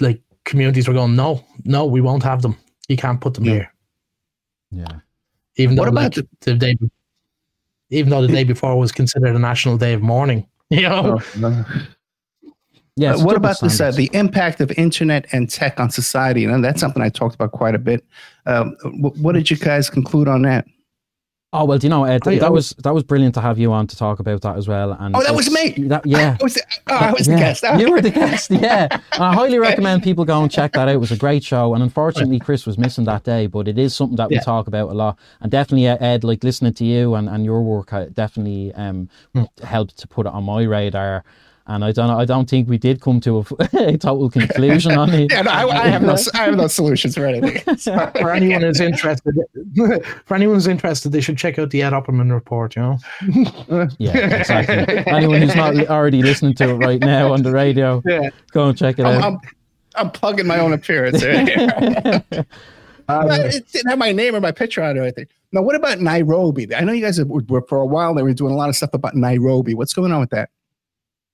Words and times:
like 0.00 0.22
communities 0.44 0.88
were 0.88 0.94
going, 0.94 1.16
"No, 1.16 1.44
no, 1.64 1.84
we 1.86 2.00
won't 2.00 2.22
have 2.22 2.42
them. 2.42 2.56
You 2.88 2.96
can't 2.96 3.20
put 3.20 3.34
them 3.34 3.44
Yeah. 3.44 3.52
here." 3.52 3.70
Yeah, 4.70 4.86
Even 5.56 5.76
What 5.76 5.84
though 5.84 5.90
about 5.90 6.16
like, 6.16 6.26
the 6.40 6.54
day, 6.54 6.76
even 7.90 8.10
though 8.10 8.22
the 8.22 8.32
day 8.32 8.42
before 8.44 8.76
was 8.78 8.90
considered 8.90 9.36
a 9.36 9.38
national 9.38 9.78
day 9.78 9.92
of 9.92 10.02
mourning, 10.02 10.46
you 10.70 10.82
know. 10.82 11.20
Oh, 11.20 11.38
no. 11.38 11.64
yeah. 12.96 13.14
Uh, 13.14 13.24
what 13.24 13.36
about 13.36 13.60
this? 13.60 13.80
Uh, 13.80 13.92
the 13.92 14.10
impact 14.14 14.60
of 14.60 14.72
internet 14.72 15.26
and 15.32 15.48
tech 15.48 15.78
on 15.78 15.90
society, 15.90 16.44
and 16.44 16.64
that's 16.64 16.80
something 16.80 17.02
I 17.02 17.08
talked 17.08 17.36
about 17.36 17.52
quite 17.52 17.74
a 17.76 17.78
bit. 17.78 18.04
Um, 18.46 18.74
wh- 18.82 19.16
what 19.22 19.32
did 19.32 19.48
you 19.50 19.56
guys 19.56 19.88
conclude 19.88 20.26
on 20.26 20.42
that? 20.42 20.66
Oh 21.56 21.64
well, 21.64 21.78
do 21.78 21.86
you 21.86 21.88
know, 21.88 22.02
Ed, 22.04 22.26
I- 22.26 22.32
I 22.32 22.38
that 22.40 22.52
was- 22.52 22.74
was 22.74 22.82
that 22.82 22.92
was 22.94 23.04
brilliant 23.04 23.34
to 23.36 23.40
have 23.40 23.58
you 23.60 23.72
on 23.72 23.86
to 23.86 23.96
talk 23.96 24.18
about 24.18 24.40
that 24.42 24.56
as 24.56 24.66
well. 24.66 24.92
And 24.98 25.14
Oh, 25.14 25.22
that 25.22 25.34
was 25.36 25.48
me! 25.50 25.70
That, 25.86 26.04
yeah, 26.04 26.36
I 26.40 26.42
was, 26.42 26.58
oh, 26.88 26.94
I 26.94 27.12
was 27.12 27.26
the 27.26 27.32
Yeah, 27.34 27.38
guest. 27.38 27.64
You 27.78 27.90
were 27.92 28.00
the 28.00 28.10
guest, 28.10 28.50
yeah. 28.66 28.88
And 29.12 29.22
I 29.22 29.32
highly 29.34 29.58
recommend 29.60 30.02
people 30.02 30.24
go 30.24 30.42
and 30.42 30.50
check 30.50 30.72
that 30.72 30.88
out. 30.88 30.94
It 30.94 30.98
was 30.98 31.12
a 31.12 31.16
great 31.16 31.44
show. 31.44 31.72
And 31.74 31.82
unfortunately, 31.82 32.40
Chris 32.40 32.66
was 32.66 32.76
missing 32.76 33.04
that 33.04 33.22
day, 33.22 33.46
but 33.46 33.68
it 33.68 33.78
is 33.78 33.94
something 33.94 34.16
that 34.16 34.30
we 34.30 34.38
talk 34.40 34.66
about 34.66 34.90
a 34.90 34.94
lot. 34.94 35.16
And 35.40 35.50
definitely, 35.50 35.86
uh, 35.88 35.96
Ed, 36.00 36.24
like 36.24 36.42
listening 36.42 36.74
to 36.74 36.84
you 36.84 37.14
and, 37.14 37.28
and 37.28 37.44
your 37.44 37.62
work 37.62 37.90
definitely 38.14 38.74
um, 38.74 39.08
Hmm. 39.32 39.44
helped 39.62 39.96
to 39.98 40.08
put 40.08 40.26
it 40.26 40.32
on 40.32 40.44
my 40.44 40.62
radar. 40.64 41.24
And 41.66 41.82
I 41.82 41.92
don't 41.92 42.10
I 42.10 42.26
don't 42.26 42.48
think 42.48 42.68
we 42.68 42.76
did 42.76 43.00
come 43.00 43.20
to 43.20 43.38
a, 43.38 43.44
a 43.72 43.96
total 43.96 44.28
conclusion 44.28 44.98
on 44.98 45.08
it. 45.10 45.32
Yeah, 45.32 45.42
no, 45.42 45.50
I, 45.50 45.84
I 45.84 45.86
have 45.88 46.02
no, 46.02 46.16
I 46.34 46.44
have 46.44 46.56
no 46.56 46.66
solutions 46.66 47.14
for 47.14 47.24
anything. 47.24 47.76
For 48.20 48.30
anyone 48.30 48.60
who's 48.62 48.80
interested, 48.80 49.34
for 50.26 50.34
anyone 50.34 50.56
who's 50.56 50.66
interested, 50.66 51.12
they 51.12 51.22
should 51.22 51.38
check 51.38 51.58
out 51.58 51.70
the 51.70 51.82
Ed 51.82 51.90
Opperman 51.92 52.32
report. 52.32 52.76
You 52.76 52.82
know. 52.82 53.88
Yeah, 53.98 54.16
exactly. 54.40 55.04
Anyone 55.06 55.40
who's 55.40 55.56
not 55.56 55.74
already 55.88 56.22
listening 56.22 56.54
to 56.56 56.70
it 56.70 56.74
right 56.74 57.00
now 57.00 57.32
on 57.32 57.42
the 57.42 57.52
radio, 57.52 58.02
Yeah. 58.04 58.28
go 58.52 58.68
and 58.68 58.76
check 58.76 58.98
it 58.98 59.06
I'm, 59.06 59.22
out. 59.22 59.24
I'm, 59.24 59.38
I'm 59.96 60.10
plugging 60.10 60.46
my 60.46 60.58
own 60.58 60.72
appearance. 60.74 61.24
Right 61.24 61.48
here. 61.48 62.46
Um, 63.08 63.30
it 63.30 63.70
didn't 63.70 63.90
have 63.90 63.98
my 63.98 64.12
name 64.12 64.34
or 64.34 64.40
my 64.40 64.52
picture 64.52 64.82
on 64.82 64.96
it 64.96 65.00
or 65.00 65.02
anything. 65.02 65.26
Now, 65.52 65.62
what 65.62 65.76
about 65.76 66.00
Nairobi? 66.00 66.74
I 66.74 66.80
know 66.80 66.92
you 66.92 67.02
guys 67.02 67.22
were, 67.22 67.42
were 67.48 67.62
for 67.62 67.78
a 67.78 67.86
while. 67.86 68.14
They 68.14 68.22
were 68.22 68.32
doing 68.34 68.52
a 68.52 68.56
lot 68.56 68.68
of 68.68 68.76
stuff 68.76 68.94
about 68.94 69.14
Nairobi. 69.14 69.74
What's 69.74 69.92
going 69.92 70.12
on 70.12 70.20
with 70.20 70.30
that? 70.30 70.50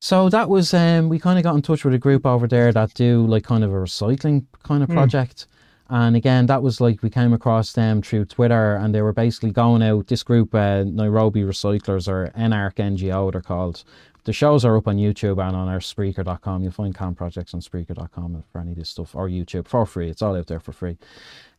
So 0.01 0.29
that 0.31 0.49
was 0.49 0.73
um 0.75 1.09
we 1.09 1.19
kind 1.19 1.39
of 1.39 1.45
got 1.45 1.55
in 1.55 1.63
touch 1.63 1.85
with 1.85 1.95
a 1.95 1.99
group 1.99 2.25
over 2.27 2.47
there 2.49 2.73
that 2.73 2.95
do 2.95 3.27
like 3.27 3.45
kind 3.45 3.63
of 3.63 3.71
a 3.71 3.75
recycling 3.77 4.47
kind 4.63 4.83
of 4.83 4.89
Hmm. 4.89 4.95
project. 4.97 5.47
And 5.93 6.15
again, 6.15 6.47
that 6.47 6.63
was 6.63 6.81
like 6.81 7.03
we 7.03 7.11
came 7.11 7.33
across 7.33 7.73
them 7.73 8.01
through 8.01 8.27
Twitter, 8.27 8.77
and 8.77 8.95
they 8.95 9.03
were 9.03 9.13
basically 9.13 9.51
going 9.51 9.83
out. 9.83 10.07
This 10.07 10.23
group, 10.23 10.55
uh, 10.55 10.85
Nairobi 10.85 11.43
Recyclers, 11.43 12.07
or 12.07 12.31
NARC 12.37 12.77
NGO, 12.79 13.33
they're 13.33 13.41
called. 13.41 13.83
The 14.23 14.33
shows 14.33 14.65
are 14.65 14.77
up 14.77 14.87
on 14.87 14.99
YouTube 14.99 15.45
and 15.45 15.57
on 15.57 15.67
our 15.69 15.81
Spreaker.com. 15.81 16.63
You'll 16.63 16.71
find 16.71 16.95
Can 16.95 17.17
Projects 17.17 17.55
on 17.55 17.61
Spreaker.com 17.61 18.45
for 18.53 18.61
any 18.61 18.71
of 18.71 18.77
this 18.77 18.91
stuff, 18.91 19.17
or 19.17 19.29
YouTube 19.29 19.67
for 19.67 19.85
free. 19.85 20.09
It's 20.09 20.23
all 20.23 20.37
out 20.37 20.47
there 20.47 20.61
for 20.61 20.71
free. 20.73 20.97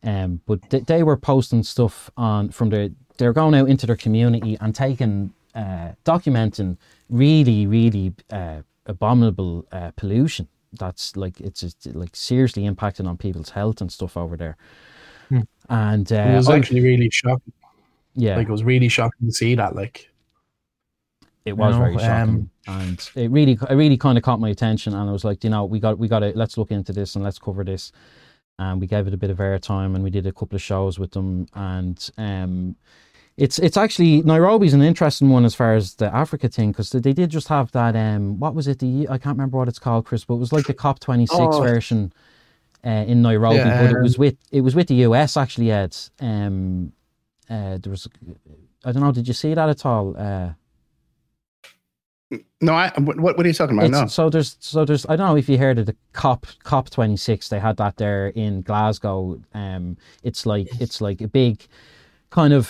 Um, 0.02 0.40
but 0.46 0.60
they, 0.70 0.80
they 0.80 1.02
were 1.02 1.18
posting 1.18 1.62
stuff 1.62 2.10
on 2.16 2.48
from 2.50 2.70
their. 2.70 2.88
They're 3.18 3.34
going 3.34 3.54
out 3.54 3.68
into 3.68 3.86
their 3.86 3.96
community 3.96 4.56
and 4.62 4.74
taking, 4.74 5.34
uh, 5.54 5.92
documenting 6.04 6.76
really, 7.08 7.66
really 7.66 8.14
uh, 8.30 8.62
abominable 8.86 9.66
uh, 9.72 9.90
pollution. 9.96 10.48
That's 10.78 11.16
like 11.16 11.40
it's 11.40 11.60
just, 11.60 11.94
like 11.94 12.16
seriously 12.16 12.62
impacting 12.64 13.06
on 13.06 13.16
people's 13.16 13.50
health 13.50 13.80
and 13.80 13.92
stuff 13.92 14.16
over 14.16 14.36
there. 14.36 14.56
Hmm. 15.28 15.40
And 15.68 16.10
uh, 16.12 16.16
it 16.16 16.36
was 16.36 16.48
actually 16.48 16.80
really 16.80 17.10
shocking. 17.10 17.52
yeah, 18.14 18.36
Like 18.36 18.48
it 18.48 18.52
was 18.52 18.64
really 18.64 18.88
shocking 18.88 19.28
to 19.28 19.32
see 19.32 19.54
that. 19.54 19.76
Like 19.76 20.10
it 21.44 21.56
was 21.56 21.74
you 21.74 21.80
know, 21.80 21.84
very 21.86 21.98
shocking, 21.98 22.50
um, 22.66 22.78
and 22.80 23.10
it 23.14 23.30
really, 23.30 23.52
it 23.52 23.74
really 23.74 23.96
kind 23.96 24.16
of 24.16 24.24
caught 24.24 24.40
my 24.40 24.48
attention. 24.48 24.94
And 24.94 25.08
I 25.08 25.12
was 25.12 25.24
like, 25.24 25.44
you 25.44 25.50
know, 25.50 25.64
we 25.64 25.80
got, 25.80 25.98
we 25.98 26.08
got 26.08 26.20
to 26.20 26.32
let's 26.34 26.56
look 26.56 26.70
into 26.70 26.92
this 26.92 27.14
and 27.14 27.24
let's 27.24 27.38
cover 27.38 27.64
this. 27.64 27.92
And 28.58 28.80
we 28.80 28.86
gave 28.86 29.06
it 29.06 29.14
a 29.14 29.16
bit 29.16 29.30
of 29.30 29.38
airtime, 29.38 29.94
and 29.94 30.04
we 30.04 30.10
did 30.10 30.26
a 30.26 30.32
couple 30.32 30.56
of 30.56 30.62
shows 30.62 30.98
with 30.98 31.10
them. 31.12 31.46
And 31.54 32.10
um, 32.16 32.76
it's 33.44 33.58
it's 33.58 33.76
actually 33.76 34.22
Nairobi's 34.22 34.74
an 34.74 34.82
interesting 34.82 35.28
one 35.30 35.44
as 35.44 35.54
far 35.54 35.74
as 35.74 35.94
the 35.94 36.08
Africa 36.14 36.48
thing 36.48 36.70
because 36.70 36.90
they 36.90 37.12
did 37.12 37.30
just 37.30 37.48
have 37.48 37.72
that. 37.72 37.96
Um, 37.96 38.38
what 38.38 38.54
was 38.54 38.66
it? 38.68 38.78
The 38.78 39.06
I 39.08 39.18
can't 39.18 39.36
remember 39.36 39.56
what 39.58 39.68
it's 39.68 39.78
called, 39.80 40.06
Chris, 40.06 40.24
but 40.24 40.34
it 40.34 40.38
was 40.40 40.52
like 40.52 40.66
the 40.66 40.74
COP 40.74 40.98
twenty 41.00 41.26
six 41.26 41.40
Oh. 41.56 41.62
version. 41.62 42.12
uh, 42.84 43.04
in 43.12 43.22
Nairobi, 43.22 43.56
Yeah, 43.56 43.80
but 43.82 43.90
it 43.96 44.02
was 44.02 44.18
with 44.18 44.36
it 44.50 44.60
was 44.62 44.74
with 44.74 44.88
the 44.88 44.96
US 45.08 45.36
actually. 45.36 45.70
Ed, 45.70 45.96
um, 46.20 46.92
uh, 47.48 47.78
there 47.82 47.90
was 47.90 48.08
I 48.84 48.90
don't 48.92 49.02
know. 49.02 49.12
Did 49.12 49.28
you 49.28 49.34
see 49.34 49.54
that 49.54 49.68
at 49.68 49.84
all? 49.86 50.16
Uh, 50.16 50.50
No, 52.60 52.72
I. 52.74 52.90
What, 52.98 53.18
what 53.20 53.40
are 53.44 53.46
you 53.48 53.52
talking 53.54 53.76
about? 53.78 53.90
No. 53.90 54.06
So 54.06 54.30
there's 54.30 54.56
so 54.60 54.84
there's 54.84 55.04
I 55.06 55.16
don't 55.16 55.28
know 55.28 55.36
if 55.36 55.48
you 55.48 55.58
heard 55.58 55.78
of 55.78 55.86
the 55.86 55.96
COP 56.12 56.46
COP 56.64 56.90
26. 56.90 57.48
They 57.48 57.60
had 57.60 57.76
that 57.76 57.96
there 57.98 58.28
in 58.28 58.62
Glasgow. 58.62 59.40
Um, 59.52 59.96
it's 60.22 60.46
like 60.46 60.68
it's 60.80 61.00
like 61.00 61.20
a 61.20 61.28
big 61.28 61.66
kind 62.32 62.52
of. 62.52 62.66